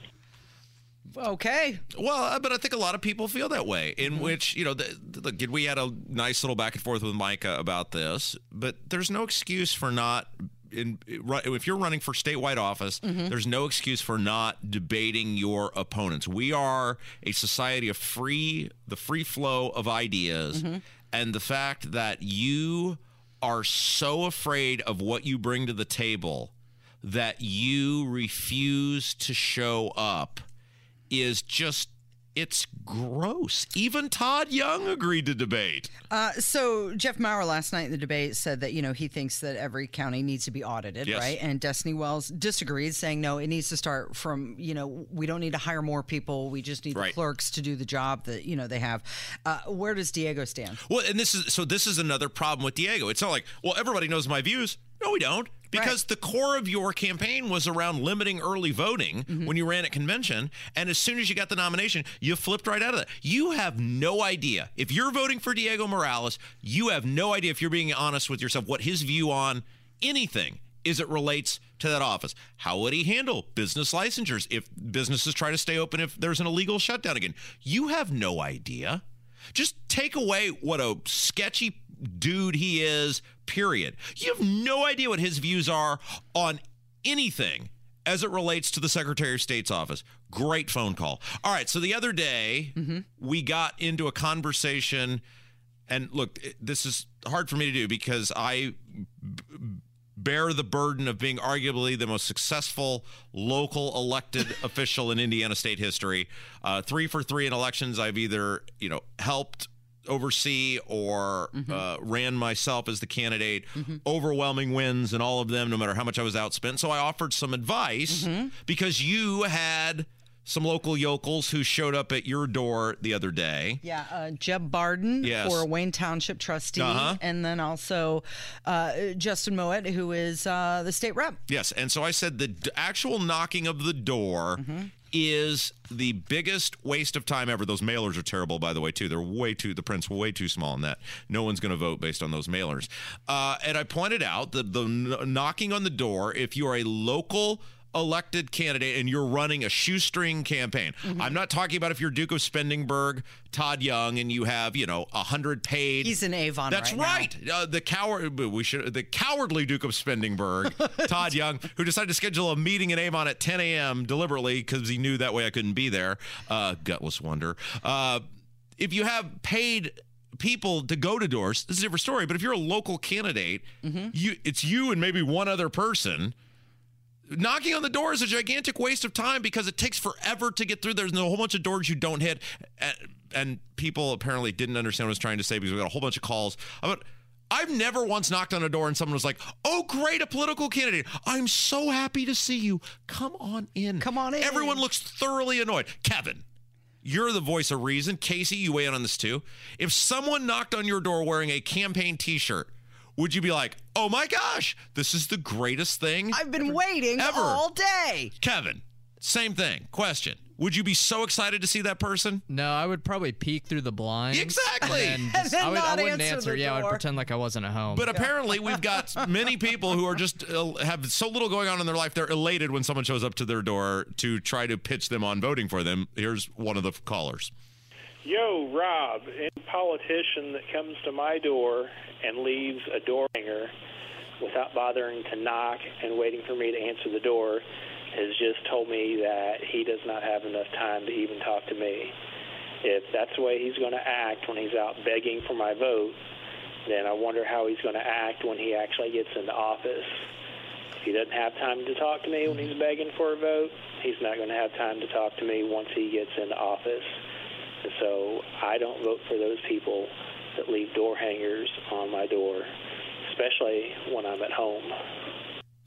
Okay. 1.15 1.79
Well, 1.97 2.23
uh, 2.23 2.39
but 2.39 2.51
I 2.51 2.57
think 2.57 2.73
a 2.73 2.77
lot 2.77 2.95
of 2.95 3.01
people 3.01 3.27
feel 3.27 3.49
that 3.49 3.65
way. 3.67 3.93
In 3.97 4.13
Mm-hmm. 4.13 4.23
which 4.23 4.55
you 4.55 4.65
know, 4.65 4.73
the, 4.73 4.97
the, 5.31 5.47
we 5.47 5.65
had 5.65 5.77
a 5.77 5.91
nice 6.07 6.43
little 6.43 6.55
back 6.55 6.73
and 6.75 6.83
forth 6.83 7.03
with 7.03 7.13
Micah 7.15 7.57
about 7.59 7.91
this, 7.91 8.35
but 8.51 8.75
there's 8.89 9.11
no 9.11 9.23
excuse 9.23 9.73
for 9.73 9.91
not. 9.91 10.27
In, 10.71 10.97
if 11.07 11.67
you're 11.67 11.77
running 11.77 11.99
for 11.99 12.13
statewide 12.15 12.57
office, 12.57 12.99
Mm-hmm. 13.01 13.29
there's 13.29 13.45
no 13.45 13.65
excuse 13.65 14.01
for 14.01 14.17
not 14.17 14.71
debating 14.71 15.37
your 15.37 15.71
opponents. 15.75 16.27
We 16.27 16.51
are 16.51 16.97
a 17.21 17.31
society 17.31 17.89
of 17.89 17.97
free, 17.97 18.71
the 18.87 18.95
free 18.95 19.23
flow 19.23 19.69
of 19.69 19.87
ideas, 19.87 20.63
Mm-hmm. 20.63 20.77
and 21.11 21.35
the 21.35 21.39
fact 21.39 21.91
that 21.91 22.23
you 22.23 22.97
are 23.39 23.63
so 23.63 24.23
afraid 24.25 24.81
of 24.81 24.99
what 24.99 25.25
you 25.27 25.37
bring 25.37 25.67
to 25.67 25.73
the 25.73 25.85
table 25.85 26.53
that 27.03 27.35
you 27.41 28.07
refuse 28.09 29.13
to 29.13 29.33
show 29.33 29.89
up 29.97 30.39
is 31.21 31.41
just 31.41 31.89
it's 32.35 32.65
gross. 32.83 33.67
Even 33.75 34.09
Todd 34.09 34.51
Young 34.51 34.87
agreed 34.87 35.27
to 35.27 35.35
debate. 35.35 35.91
Uh, 36.09 36.31
so 36.31 36.95
Jeff 36.95 37.19
Maurer 37.19 37.45
last 37.45 37.71
night 37.71 37.83
in 37.85 37.91
the 37.91 37.97
debate 37.97 38.35
said 38.35 38.61
that 38.61 38.73
you 38.73 38.81
know 38.81 38.91
he 38.91 39.07
thinks 39.07 39.39
that 39.41 39.55
every 39.55 39.85
county 39.85 40.23
needs 40.23 40.45
to 40.45 40.51
be 40.51 40.63
audited, 40.63 41.05
Yes. 41.07 41.19
right? 41.19 41.37
And 41.39 41.59
Destiny 41.59 41.93
Wells 41.93 42.29
disagreed, 42.29 42.95
saying 42.95 43.21
no, 43.21 43.37
it 43.37 43.45
needs 43.47 43.69
to 43.69 43.77
start 43.77 44.15
from 44.15 44.55
you 44.57 44.73
know 44.73 45.05
we 45.11 45.27
don't 45.27 45.41
need 45.41 45.51
to 45.53 45.59
hire 45.59 45.83
more 45.83 46.01
people, 46.01 46.49
we 46.49 46.63
just 46.63 46.85
need 46.85 46.95
Right. 46.97 47.09
the 47.09 47.13
clerks 47.13 47.51
to 47.51 47.61
do 47.61 47.75
the 47.75 47.85
job 47.85 48.25
that 48.25 48.45
you 48.45 48.55
know 48.55 48.65
they 48.67 48.79
have. 48.79 49.03
Uh, 49.45 49.59
where 49.67 49.93
does 49.93 50.11
Diego 50.11 50.43
stand? 50.43 50.79
Well, 50.89 51.05
and 51.07 51.19
this 51.19 51.35
is 51.35 51.53
so 51.53 51.65
this 51.65 51.85
is 51.85 51.99
another 51.99 52.29
problem 52.29 52.65
with 52.65 52.73
Diego. 52.73 53.09
It's 53.09 53.21
not 53.21 53.29
like, 53.29 53.45
well, 53.63 53.75
everybody 53.77 54.07
knows 54.07 54.27
my 54.27 54.41
views. 54.41 54.79
No, 55.03 55.11
we 55.11 55.19
don't. 55.19 55.47
Because 55.71 56.03
the 56.03 56.15
core 56.15 56.55
of 56.55 56.69
your 56.69 56.93
campaign 56.93 57.49
was 57.49 57.67
around 57.67 58.03
limiting 58.03 58.39
early 58.39 58.69
voting 58.69 59.23
mm-hmm. 59.23 59.45
when 59.47 59.57
you 59.57 59.65
ran 59.65 59.85
at 59.85 59.91
convention. 59.91 60.51
And 60.75 60.87
as 60.87 60.99
soon 60.99 61.17
as 61.17 61.29
you 61.29 61.35
got 61.35 61.49
the 61.49 61.55
nomination, 61.55 62.05
you 62.21 62.35
flipped 62.35 62.67
right 62.67 62.81
out 62.81 62.93
of 62.93 62.99
that. 62.99 63.09
You 63.23 63.51
have 63.51 63.79
no 63.79 64.21
idea. 64.21 64.69
If 64.77 64.91
you're 64.91 65.11
voting 65.11 65.39
for 65.39 65.55
Diego 65.55 65.87
Morales, 65.87 66.37
you 66.61 66.89
have 66.89 67.05
no 67.05 67.33
idea 67.33 67.49
if 67.49 67.59
you're 67.59 67.71
being 67.71 67.91
honest 67.91 68.29
with 68.29 68.39
yourself 68.39 68.67
what 68.67 68.81
his 68.81 69.01
view 69.01 69.31
on 69.31 69.63
anything 70.01 70.59
is 70.83 70.99
it 70.99 71.09
relates 71.09 71.59
to 71.79 71.89
that 71.89 72.01
office. 72.01 72.35
How 72.57 72.77
would 72.79 72.93
he 72.93 73.03
handle 73.03 73.47
business 73.55 73.93
licensures 73.93 74.47
if 74.49 74.65
businesses 74.91 75.33
try 75.33 75.51
to 75.51 75.57
stay 75.57 75.77
open 75.77 75.99
if 75.99 76.15
there's 76.15 76.39
an 76.39 76.47
illegal 76.47 76.77
shutdown 76.79 77.17
again? 77.17 77.33
You 77.61 77.87
have 77.87 78.11
no 78.11 78.41
idea. 78.41 79.01
Just 79.53 79.75
take 79.89 80.15
away 80.15 80.49
what 80.49 80.79
a 80.79 80.97
sketchy 81.05 81.81
dude 82.19 82.55
he 82.55 82.83
is, 82.83 83.21
period. 83.45 83.95
You 84.15 84.33
have 84.33 84.45
no 84.45 84.85
idea 84.85 85.09
what 85.09 85.19
his 85.19 85.37
views 85.39 85.67
are 85.69 85.99
on 86.33 86.59
anything 87.05 87.69
as 88.05 88.23
it 88.23 88.29
relates 88.29 88.71
to 88.71 88.79
the 88.79 88.89
Secretary 88.89 89.35
of 89.35 89.41
State's 89.41 89.71
office. 89.71 90.03
Great 90.29 90.69
phone 90.69 90.93
call. 90.93 91.21
All 91.43 91.53
right, 91.53 91.69
so 91.69 91.79
the 91.79 91.93
other 91.93 92.11
day, 92.11 92.73
mm-hmm. 92.75 92.99
we 93.19 93.41
got 93.41 93.73
into 93.79 94.07
a 94.07 94.11
conversation, 94.11 95.21
and 95.87 96.09
look, 96.11 96.39
this 96.61 96.85
is 96.85 97.05
hard 97.25 97.49
for 97.49 97.55
me 97.55 97.65
to 97.67 97.71
do 97.71 97.87
because 97.87 98.31
I 98.35 98.73
bear 100.23 100.53
the 100.53 100.63
burden 100.63 101.07
of 101.07 101.17
being 101.17 101.37
arguably 101.37 101.97
the 101.97 102.07
most 102.07 102.25
successful 102.25 103.05
local 103.33 103.95
elected 103.95 104.47
official 104.63 105.11
in 105.11 105.19
Indiana 105.19 105.55
state 105.55 105.79
history. 105.79 106.27
Uh, 106.63 106.81
three 106.81 107.07
for 107.07 107.23
three 107.23 107.45
in 107.47 107.53
elections, 107.53 107.99
I've 107.99 108.17
either 108.17 108.63
you 108.79 108.89
know 108.89 109.01
helped 109.19 109.67
oversee 110.07 110.79
or 110.85 111.49
uh, 111.71 111.95
ran 112.01 112.33
myself 112.33 112.89
as 112.89 112.99
the 112.99 113.05
candidate. 113.07 113.63
Overwhelming 114.05 114.73
wins 114.73 115.13
in 115.13 115.21
all 115.21 115.39
of 115.39 115.47
them, 115.47 115.69
no 115.69 115.77
matter 115.77 115.93
how 115.93 116.03
much 116.03 116.19
I 116.19 116.23
was 116.23 116.35
outspent. 116.35 116.79
So 116.79 116.91
I 116.91 116.97
offered 116.97 117.33
some 117.33 117.53
advice 117.53 118.27
because 118.65 119.01
you 119.01 119.43
had 119.43 120.05
some 120.45 120.65
local 120.65 120.97
yokels 120.97 121.51
who 121.51 121.63
showed 121.63 121.95
up 121.95 122.11
at 122.11 122.25
your 122.25 122.47
door 122.47 122.97
the 123.01 123.13
other 123.13 123.31
day. 123.31 123.79
Yeah, 123.81 124.05
uh, 124.11 124.31
Jeb 124.31 124.69
Bardon 124.69 125.23
Yes. 125.23 125.47
for 125.47 125.65
Wayne 125.65 125.91
Township 125.91 126.37
trustee, 126.39 126.81
Uh-huh. 126.81 127.15
and 127.21 127.45
then 127.45 127.59
also 127.59 128.23
uh, 128.65 129.13
Justin 129.17 129.55
Moed, 129.55 129.87
who 129.93 130.11
is 130.11 130.45
uh, 130.45 130.81
the 130.83 130.91
state 130.91 131.15
rep. 131.15 131.35
Yes, 131.47 131.71
and 131.71 131.91
so 131.91 132.03
I 132.03 132.11
said 132.11 132.39
the 132.39 132.49
d- 132.49 132.69
actual 132.75 133.19
knocking 133.19 133.67
of 133.67 133.83
the 133.85 133.93
door 133.93 134.59
is 135.15 135.71
the 135.91 136.11
biggest 136.13 136.83
waste 136.83 137.15
of 137.15 137.23
time 137.25 137.47
ever. 137.47 137.65
Those 137.65 137.81
mailers 137.81 138.17
are 138.17 138.23
terrible, 138.23 138.57
by 138.57 138.73
the 138.73 138.81
way, 138.81 138.91
too. 138.91 139.07
They're 139.07 139.21
way 139.21 139.53
too 139.53 139.73
the 139.75 139.83
prints 139.83 140.09
way 140.09 140.31
too 140.31 140.47
small 140.47 140.73
in 140.73 140.81
that. 140.81 140.97
No 141.29 141.43
one's 141.43 141.59
going 141.59 141.69
to 141.69 141.77
vote 141.77 142.01
based 142.01 142.23
on 142.23 142.31
those 142.31 142.47
mailers. 142.47 142.87
Uh, 143.27 143.57
and 143.63 143.77
I 143.77 143.83
pointed 143.83 144.23
out 144.23 144.53
that 144.53 144.73
the 144.73 144.83
n- 144.85 145.15
knocking 145.33 145.71
on 145.71 145.83
the 145.83 145.91
door, 145.91 146.33
if 146.33 146.57
you 146.57 146.65
are 146.67 146.75
a 146.77 146.83
local 146.83 147.61
elected 147.95 148.51
candidate 148.51 148.97
and 148.99 149.09
you're 149.09 149.25
running 149.25 149.63
a 149.63 149.69
shoestring 149.69 150.43
campaign. 150.43 150.93
I'm 151.19 151.33
not 151.33 151.49
talking 151.49 151.77
about 151.77 151.91
if 151.91 152.01
you're 152.01 152.09
Duke 152.11 152.31
of 152.31 152.39
Spendingburg, 152.39 153.23
Todd 153.51 153.81
Young, 153.83 154.17
and 154.19 154.31
you 154.31 154.45
have 154.45 154.75
you 154.75 154.85
know 154.85 155.05
a 155.13 155.23
hundred 155.23 155.63
paid. 155.63 156.05
He's 156.05 156.23
in 156.23 156.33
Avon 156.33 156.71
That's 156.71 156.93
right 156.93 157.03
right. 157.43 157.49
Uh, 157.51 157.65
the 157.65 157.81
coward, 157.81 158.39
we 158.39 158.63
should, 158.63 158.93
the 158.93 159.03
cowardly 159.03 159.65
Duke 159.65 159.83
of 159.83 159.91
Spendingburg, 159.91 160.73
Todd 161.07 161.33
Young, 161.33 161.59
who 161.77 161.83
decided 161.83 162.07
to 162.07 162.13
schedule 162.13 162.51
a 162.51 162.55
meeting 162.55 162.89
in 162.91 162.99
Avon 162.99 163.27
at 163.27 163.39
10 163.39 163.59
a.m. 163.59 164.05
deliberately 164.05 164.59
because 164.63 164.87
he 164.89 164.97
knew 164.97 165.17
that 165.17 165.33
way 165.33 165.45
I 165.45 165.49
couldn't 165.49 165.73
be 165.73 165.89
there. 165.89 166.17
Uh, 166.49 166.75
gutless 166.83 167.21
wonder. 167.21 167.55
Uh, 167.83 168.21
if 168.77 168.93
you 168.93 169.03
have 169.03 169.41
paid 169.43 169.91
people 170.39 170.81
to 170.87 170.95
go 170.95 171.19
to 171.19 171.27
doors, 171.27 171.63
this 171.65 171.77
is 171.77 171.83
a 171.83 171.85
different 171.85 172.01
story. 172.01 172.25
But 172.25 172.35
if 172.35 172.41
you're 172.41 172.53
a 172.53 172.57
local 172.57 172.97
candidate, 172.97 173.61
Mm-hmm. 173.83 174.09
you 174.13 174.35
it's 174.43 174.63
you 174.63 174.91
and 174.91 174.99
maybe 174.99 175.21
one 175.21 175.47
other 175.47 175.69
person. 175.69 176.33
Knocking 177.37 177.73
on 177.73 177.81
the 177.81 177.89
door 177.89 178.13
is 178.13 178.21
a 178.21 178.27
gigantic 178.27 178.79
waste 178.79 179.05
of 179.05 179.13
time 179.13 179.41
because 179.41 179.67
it 179.67 179.77
takes 179.77 179.97
forever 179.97 180.51
to 180.51 180.65
get 180.65 180.81
through. 180.81 180.93
There's 180.93 181.13
a 181.13 181.17
whole 181.17 181.37
bunch 181.37 181.55
of 181.55 181.63
doors 181.63 181.89
you 181.89 181.95
don't 181.95 182.21
hit, 182.21 182.41
and, 183.33 183.59
people 183.75 184.13
apparently 184.13 184.51
didn't 184.51 184.77
understand 184.77 185.07
what 185.07 185.09
I 185.09 185.11
was 185.11 185.19
trying 185.19 185.37
to 185.39 185.43
say 185.43 185.57
because 185.57 185.71
we 185.71 185.77
got 185.77 185.87
a 185.87 185.89
whole 185.89 186.01
bunch 186.01 186.17
of 186.17 186.23
calls 186.23 186.55
about. 186.81 187.03
I've 187.51 187.69
never 187.69 188.03
once 188.03 188.31
knocked 188.31 188.53
on 188.53 188.63
a 188.63 188.69
door 188.69 188.87
and 188.87 188.97
someone 188.97 189.13
was 189.13 189.25
like, 189.25 189.39
"Oh, 189.63 189.83
great, 189.87 190.21
a 190.21 190.27
political 190.27 190.69
candidate! 190.69 191.05
I'm 191.25 191.47
so 191.47 191.89
happy 191.91 192.25
to 192.25 192.33
see 192.33 192.57
you. 192.57 192.81
Come 193.05 193.35
on 193.39 193.67
in. 193.75 193.99
Come 193.99 194.17
on 194.17 194.33
in." 194.33 194.41
Everyone 194.41 194.79
looks 194.79 194.99
thoroughly 194.99 195.61
annoyed. 195.61 195.85
Kevin, 196.03 196.43
you're 197.03 197.31
the 197.31 197.41
voice 197.41 197.69
of 197.69 197.81
reason. 197.81 198.17
Casey, 198.17 198.55
you 198.55 198.73
weigh 198.73 198.85
in 198.85 198.93
on 198.93 199.03
this 199.03 199.17
too. 199.17 199.43
If 199.77 199.91
someone 199.91 200.45
knocked 200.45 200.73
on 200.73 200.85
your 200.85 201.01
door 201.01 201.23
wearing 201.23 201.49
a 201.49 201.61
campaign 201.61 202.17
T-shirt, 202.17 202.69
would 203.17 203.33
you 203.35 203.41
be 203.41 203.51
like, 203.51 203.77
"Oh 203.95 204.09
my 204.09 204.27
gosh, 204.27 204.75
this 204.95 205.13
is 205.13 205.27
the 205.27 205.37
greatest 205.37 205.99
thing"? 205.99 206.31
I've 206.33 206.51
been 206.51 206.73
waiting 206.73 207.19
Ever. 207.19 207.39
all 207.39 207.69
day. 207.69 208.31
Kevin, 208.41 208.81
same 209.19 209.53
thing. 209.53 209.87
Question: 209.91 210.37
Would 210.57 210.75
you 210.75 210.83
be 210.83 210.93
so 210.93 211.23
excited 211.23 211.61
to 211.61 211.67
see 211.67 211.81
that 211.81 211.99
person? 211.99 212.41
No, 212.47 212.71
I 212.71 212.85
would 212.85 213.03
probably 213.03 213.31
peek 213.31 213.65
through 213.65 213.81
the 213.81 213.91
blinds. 213.91 214.39
Exactly. 214.39 215.05
And, 215.05 215.23
And 215.23 215.31
just, 215.33 215.51
then 215.51 215.65
I, 215.65 215.69
would, 215.69 215.75
not 215.75 215.99
I 215.99 216.03
wouldn't 216.03 216.21
answer 216.21 216.35
answer. 216.35 216.51
the 216.51 216.57
Yeah, 216.59 216.73
I 216.73 216.81
would 216.83 216.89
pretend 216.89 217.17
like 217.17 217.31
I 217.31 217.35
wasn't 217.35 217.65
at 217.65 217.71
home. 217.71 217.95
But 217.95 218.09
apparently, 218.09 218.59
we've 218.59 218.81
got 218.81 219.13
many 219.29 219.57
people 219.57 219.93
who 219.93 220.05
are 220.05 220.15
just 220.15 220.49
uh, 220.49 220.73
have 220.75 221.11
so 221.11 221.29
little 221.29 221.49
going 221.49 221.67
on 221.67 221.79
in 221.79 221.85
their 221.85 221.95
life. 221.95 222.13
They're 222.13 222.27
elated 222.27 222.71
when 222.71 222.83
someone 222.83 223.03
shows 223.05 223.23
up 223.23 223.35
to 223.35 223.45
their 223.45 223.61
door 223.61 224.05
to 224.17 224.39
try 224.39 224.67
to 224.67 224.77
pitch 224.77 225.09
them 225.09 225.23
on 225.23 225.41
voting 225.41 225.67
for 225.67 225.83
them. 225.83 226.07
Here's 226.15 226.45
one 226.55 226.77
of 226.77 226.83
the 226.83 226.91
callers. 227.05 227.51
Yo, 228.25 228.71
Rob, 228.71 229.23
any 229.35 229.51
politician 229.67 230.53
that 230.53 230.63
comes 230.71 230.95
to 231.03 231.11
my 231.11 231.39
door 231.39 231.89
and 232.23 232.37
leaves 232.37 232.79
a 232.95 233.01
door 233.01 233.27
hanger 233.35 233.67
without 234.41 234.73
bothering 234.73 235.21
to 235.29 235.35
knock 235.35 235.79
and 236.01 236.17
waiting 236.17 236.39
for 236.47 236.55
me 236.55 236.71
to 236.71 236.79
answer 236.79 237.11
the 237.11 237.19
door 237.19 237.59
has 238.15 238.29
just 238.39 238.63
told 238.71 238.87
me 238.87 239.19
that 239.19 239.59
he 239.59 239.83
does 239.83 239.99
not 240.07 240.23
have 240.23 240.45
enough 240.45 240.67
time 240.71 241.05
to 241.05 241.11
even 241.11 241.37
talk 241.39 241.67
to 241.67 241.75
me. 241.75 242.13
If 242.85 243.03
that's 243.11 243.35
the 243.35 243.43
way 243.43 243.59
he's 243.59 243.75
going 243.75 243.91
to 243.91 244.07
act 244.07 244.47
when 244.47 244.55
he's 244.55 244.73
out 244.73 244.95
begging 245.03 245.41
for 245.45 245.53
my 245.53 245.73
vote, 245.73 246.13
then 246.87 247.05
I 247.05 247.11
wonder 247.11 247.43
how 247.43 247.67
he's 247.67 247.81
going 247.83 247.95
to 247.95 248.07
act 248.07 248.45
when 248.45 248.57
he 248.57 248.73
actually 248.73 249.11
gets 249.11 249.35
into 249.35 249.51
office. 249.51 250.07
If 250.95 251.03
he 251.03 251.11
doesn't 251.11 251.35
have 251.35 251.55
time 251.59 251.83
to 251.83 251.93
talk 251.95 252.23
to 252.23 252.31
me 252.31 252.47
when 252.47 252.57
he's 252.57 252.79
begging 252.79 253.11
for 253.17 253.33
a 253.33 253.35
vote, 253.35 253.71
he's 254.01 254.15
not 254.21 254.37
going 254.37 254.47
to 254.47 254.55
have 254.55 254.71
time 254.79 255.01
to 255.01 255.07
talk 255.11 255.35
to 255.37 255.43
me 255.43 255.67
once 255.67 255.89
he 255.93 256.09
gets 256.09 256.31
into 256.39 256.55
office. 256.55 257.03
So 257.99 258.41
I 258.61 258.77
don't 258.77 259.03
vote 259.03 259.19
for 259.27 259.37
those 259.37 259.57
people 259.67 260.07
that 260.57 260.69
leave 260.69 260.93
door 260.93 261.15
hangers 261.15 261.69
on 261.91 262.11
my 262.11 262.27
door, 262.27 262.63
especially 263.31 263.91
when 264.13 264.25
I'm 264.25 264.41
at 264.41 264.51
home. 264.51 264.83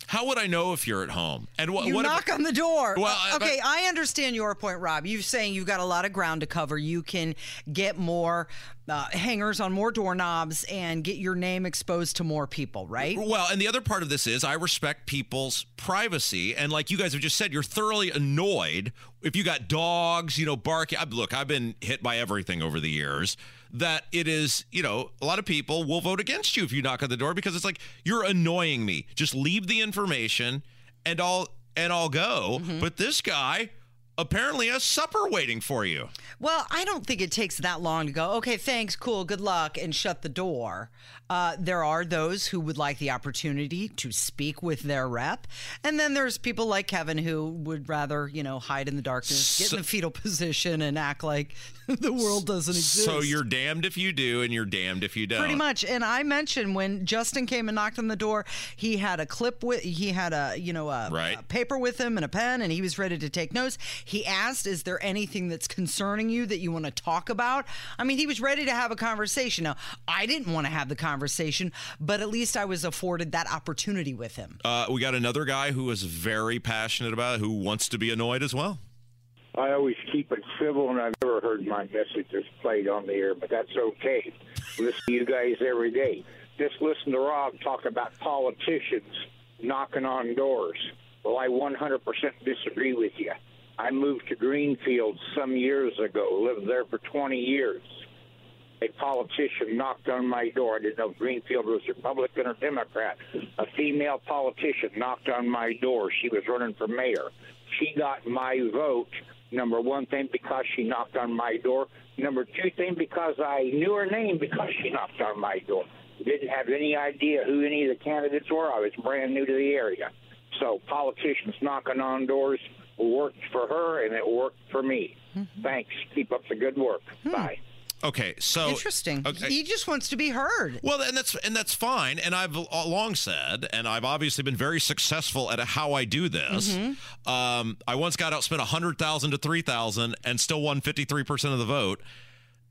How 0.09 0.27
would 0.27 0.39
I 0.39 0.47
know 0.47 0.73
if 0.73 0.87
you're 0.87 1.03
at 1.03 1.11
home? 1.11 1.49
And 1.59 1.73
what? 1.73 1.87
You 1.87 1.95
what 1.97 2.05
if- 2.05 2.13
knock 2.13 2.33
on 2.33 2.45
the 2.45 2.53
door. 2.53 2.95
Well, 2.97 3.19
Uh, 3.33 3.37
okay, 3.37 3.59
I 3.65 3.87
understand 3.89 4.37
your 4.37 4.55
point, 4.55 4.79
Rob. 4.79 5.05
You're 5.05 5.21
saying 5.23 5.55
you've 5.55 5.67
got 5.67 5.81
a 5.81 5.85
lot 5.85 6.05
of 6.05 6.13
ground 6.13 6.43
to 6.43 6.47
cover. 6.47 6.79
You 6.79 7.03
can 7.03 7.35
get 7.73 7.99
more 7.99 8.47
uh, 8.89 9.07
hangers 9.11 9.59
on 9.59 9.73
more 9.73 9.91
doorknobs 9.91 10.63
and 10.71 11.03
get 11.03 11.17
your 11.17 11.35
name 11.35 11.67
exposed 11.67 12.15
to 12.17 12.25
more 12.25 12.47
people, 12.47 12.87
right? 12.87 13.19
Well, 13.19 13.49
and 13.51 13.61
the 13.61 13.67
other 13.67 13.81
part 13.81 14.05
of 14.05 14.09
this 14.09 14.29
is 14.29 14.45
I 14.45 14.53
respect 14.53 15.07
people's 15.07 15.65
privacy, 15.77 16.55
and 16.55 16.71
like 16.71 16.89
you 16.89 16.97
guys 16.97 17.13
have 17.13 17.21
just 17.23 17.37
said, 17.37 17.53
you're 17.53 17.65
thoroughly 17.65 18.13
annoyed 18.13 18.93
if 19.23 19.35
you 19.35 19.43
got 19.43 19.67
dogs, 19.67 20.39
you 20.39 20.47
know, 20.47 20.55
barking. 20.57 20.99
I- 21.01 21.05
Look, 21.05 21.35
I've 21.35 21.49
been 21.49 21.75
hit 21.81 22.01
by 22.01 22.19
everything 22.19 22.63
over 22.63 22.79
the 22.79 22.91
years. 22.91 23.37
That 23.73 24.05
it 24.13 24.29
is, 24.29 24.65
you 24.71 24.83
know, 24.83 25.11
a 25.21 25.27
lot 25.27 25.39
of 25.39 25.45
people 25.45 25.85
will 25.85 26.01
vote 26.01 26.21
against 26.21 26.57
you 26.57 26.65
if 26.65 26.73
you 26.73 26.83
knock 26.83 27.03
on 27.03 27.09
the 27.09 27.17
door 27.17 27.35
because 27.35 27.55
it's 27.55 27.65
like 27.65 27.79
you're 28.05 28.25
annoying 28.25 28.85
me. 28.85 29.07
Just 29.15 29.35
leave 29.35 29.67
the 29.67 29.81
information, 29.81 30.63
and 31.05 31.21
I'll 31.21 31.49
and 31.77 31.93
I'll 31.93 32.09
go. 32.09 32.61
Mm-hmm. 32.61 32.81
But 32.81 32.97
this 32.97 33.21
guy. 33.21 33.71
Apparently 34.19 34.69
has 34.69 34.83
supper 34.83 35.29
waiting 35.29 35.61
for 35.61 35.85
you. 35.85 36.09
Well, 36.41 36.67
I 36.71 36.85
don't 36.85 37.07
think 37.07 37.21
it 37.21 37.31
takes 37.31 37.59
that 37.59 37.81
long 37.81 38.07
to 38.07 38.13
go, 38.13 38.33
okay, 38.35 38.57
thanks, 38.57 38.97
cool, 38.97 39.25
good 39.25 39.41
luck, 39.41 39.77
and 39.79 39.95
shut 39.95 40.23
the 40.23 40.29
door. 40.29 40.91
Uh, 41.29 41.57
there 41.59 41.83
are 41.83 42.05
those 42.05 42.47
who 42.47 42.61
would 42.61 42.79
like 42.79 42.99
the 42.99 43.11
opportunity 43.11 43.89
to 43.89 44.13
speak 44.13 44.63
with 44.63 44.83
their 44.83 45.09
rep. 45.09 45.47
And 45.83 45.99
then 45.99 46.15
there's 46.15 46.39
people 46.39 46.67
like 46.67 46.87
Kevin 46.87 47.19
who 47.19 47.49
would 47.51 47.89
rather, 47.89 48.29
you 48.29 48.45
know, 48.45 48.61
hide 48.61 48.87
in 48.87 48.95
the 48.95 49.03
darkness, 49.03 49.59
get 49.59 49.73
in 49.73 49.79
the 49.79 49.85
fetal 49.85 50.11
position, 50.13 50.81
and 50.83 50.97
act 50.97 51.25
like 51.25 51.55
the 51.89 52.13
world 52.13 52.47
doesn't 52.47 52.77
exist. 52.77 53.05
So 53.05 53.23
you're 53.23 53.43
damned 53.43 53.85
if 53.85 53.97
you 53.97 54.13
do, 54.13 54.43
and 54.43 54.53
you're 54.53 54.65
damned 54.65 55.03
if 55.03 55.17
you 55.17 55.27
don't. 55.27 55.41
Pretty 55.41 55.57
much. 55.57 55.85
And 55.85 56.05
I 56.05 56.23
mentioned 56.23 56.77
when 56.77 57.05
Justin 57.07 57.47
came 57.47 57.69
and 57.69 57.75
knocked 57.75 57.99
on 57.99 58.07
the 58.07 58.15
door, 58.17 58.45
he 58.77 58.97
had 58.99 59.19
a 59.19 59.27
clip 59.27 59.65
with, 59.65 59.81
he 59.81 60.11
had 60.13 60.33
a, 60.33 60.55
you 60.57 60.73
know, 60.73 60.89
a, 60.91 61.11
Right. 61.11 61.39
a 61.41 61.43
paper 61.43 61.77
with 61.77 61.99
him 61.99 62.17
and 62.19 62.25
a 62.25 62.29
pen, 62.29 62.63
and 62.63 62.71
he 62.71 62.81
was 62.81 62.99
ready 62.99 63.19
to 63.19 63.29
take 63.29 63.53
notes. 63.53 63.79
He 64.07 64.25
asked, 64.25 64.67
Is 64.67 64.85
there 64.85 65.05
anything 65.05 65.49
that's 65.49 65.67
concerning 65.67 66.31
you 66.31 66.47
that 66.47 66.59
you 66.59 66.71
want 66.71 66.85
to 66.85 66.91
talk 66.93 67.29
about? 67.29 67.67
I 67.99 68.05
mean, 68.05 68.19
he 68.19 68.27
was 68.27 68.41
ready 68.41 68.65
to 68.65 68.71
have 68.71 68.93
a 68.93 68.97
conversation. 68.97 69.65
Now, 69.65 69.77
I 70.07 70.27
didn't 70.27 70.53
want 70.53 70.67
to 70.67 70.73
have 70.73 70.89
the 70.89 70.95
conversation, 70.95 71.73
but 72.01 72.21
at 72.21 72.29
least 72.29 72.57
I 72.57 72.65
was 72.65 72.85
afforded 72.85 73.33
that 73.33 73.53
opportunity 73.53 74.15
with 74.15 74.37
him. 74.37 74.61
Uh, 74.65 74.87
we 74.89 75.01
got 75.01 75.17
another 75.17 75.45
guy 75.45 75.73
who 75.73 75.91
is 75.91 76.05
very 76.05 76.61
passionate 76.61 77.13
about 77.13 77.35
it, 77.35 77.41
who 77.41 77.51
wants 77.51 77.89
to 77.89 77.99
be 77.99 78.13
annoyed 78.13 78.45
as 78.45 78.55
well. 78.55 78.79
I 79.57 79.73
always 79.73 79.97
keep 80.13 80.31
it 80.31 80.43
civil, 80.61 80.91
and 80.91 81.01
I've 81.01 81.15
never 81.21 81.41
heard 81.41 81.67
my 81.67 81.85
messages 81.85 82.45
played 82.63 82.89
on 82.89 83.07
the 83.07 83.15
air, 83.15 83.35
but 83.35 83.51
that's 83.51 83.75
okay. 83.77 84.33
Listen 84.79 85.01
to 85.07 85.13
you 85.13 85.25
guys 85.25 85.57
every 85.67 85.91
day. 85.91 86.25
Just 86.59 86.75
listen 86.81 87.11
to 87.11 87.19
Rob 87.19 87.55
talk 87.61 87.87
about 87.87 88.17
politicians 88.21 89.13
knocking 89.61 90.05
on 90.05 90.37
doors. 90.37 90.79
Well, 91.25 91.39
I 91.39 91.49
100% 91.49 92.01
disagree 92.45 92.93
with 92.93 93.13
you. 93.17 93.33
I 93.79 93.91
moved 93.91 94.29
to 94.29 94.37
Greenfield 94.37 95.19
some 95.37 95.57
years 95.57 95.93
ago, 95.99 96.41
lived 96.43 96.69
there 96.69 96.85
for 96.87 96.99
20 96.99 97.37
years. 97.37 97.83
A 98.83 98.89
politician 98.99 99.77
knocked 99.77 100.09
on 100.09 100.27
my 100.29 100.51
door. 100.51 100.77
I 100.77 100.79
didn't 100.81 100.99
know 100.99 101.15
Greenfield 101.19 101.67
was 101.67 101.81
Republican 101.89 102.47
or 102.47 102.55
Democrat. 102.55 103.17
A 103.59 103.65
female 103.77 104.21
politician 104.27 104.91
knocked 104.97 105.29
on 105.29 105.49
my 105.49 105.73
door. 105.81 106.11
She 106.23 106.29
was 106.29 106.43
running 106.49 106.75
for 106.75 106.87
mayor. 106.87 107.31
She 107.79 107.95
got 107.99 108.27
my 108.27 108.59
vote, 108.73 109.09
number 109.51 109.81
one 109.81 110.07
thing, 110.07 110.29
because 110.31 110.65
she 110.75 110.85
knocked 110.85 111.17
on 111.17 111.35
my 111.35 111.57
door. 111.63 111.87
Number 112.19 112.45
two 112.45 112.71
thing, 112.77 112.95
because 112.97 113.35
I 113.39 113.65
knew 113.75 113.95
her 113.95 114.07
name 114.07 114.39
because 114.39 114.71
she 114.83 114.91
knocked 114.91 115.21
on 115.21 115.41
my 115.41 115.59
door. 115.67 115.85
Didn't 116.25 116.49
have 116.49 116.69
any 116.69 116.97
idea 116.97 117.45
who 117.47 117.65
any 117.65 117.87
of 117.87 117.99
the 117.99 118.03
candidates 118.03 118.51
were. 118.51 118.73
I 118.73 118.81
was 118.81 118.93
brand 119.03 119.35
new 119.35 119.45
to 119.45 119.53
the 119.53 119.73
area. 119.75 120.11
So 120.61 120.81
politicians 120.89 121.55
knocking 121.61 122.01
on 122.01 122.27
doors 122.27 122.61
worked 122.99 123.39
for 123.53 123.67
her 123.67 124.05
and 124.05 124.15
it 124.15 124.27
worked 124.27 124.59
for 124.71 124.83
me. 124.83 125.17
Mm-hmm. 125.37 125.63
Thanks. 125.63 125.91
Keep 126.15 126.33
up 126.33 126.43
the 126.49 126.57
good 126.57 126.77
work. 126.77 127.03
Hmm. 127.23 127.33
Bye. 127.33 127.59
Okay, 128.05 128.35
so 128.39 128.69
Interesting. 128.69 129.23
Okay. 129.27 129.49
He 129.49 129.63
just 129.63 129.89
wants 129.89 130.11
to 130.11 130.17
be 130.17 130.29
heard. 130.29 130.81
Well, 130.83 131.01
and 131.01 131.17
that's 131.17 131.35
and 131.37 131.57
that's 131.57 131.75
fine. 131.75 132.19
And 132.19 132.35
I've 132.35 132.55
long 132.55 133.15
said, 133.15 133.67
and 133.73 133.89
I've 133.89 134.05
obviously 134.05 134.45
been 134.45 134.57
very 134.57 134.81
successful 134.81 135.51
at 135.51 135.59
how 135.61 135.95
I 135.95 136.05
do 136.05 136.29
this. 136.29 136.77
Mm-hmm. 136.77 137.29
Um, 137.29 137.79
I 137.89 137.95
once 137.95 138.17
got 138.17 138.35
out 138.35 138.43
outspent 138.43 138.61
hundred 138.61 138.99
thousand 138.99 139.31
to 139.31 139.39
three 139.39 139.63
thousand, 139.63 140.15
and 140.25 140.39
still 140.39 140.61
won 140.61 140.83
fifty 140.83 141.07
three 141.07 141.25
percent 141.25 141.55
of 141.55 141.59
the 141.59 141.65
vote. 141.65 142.03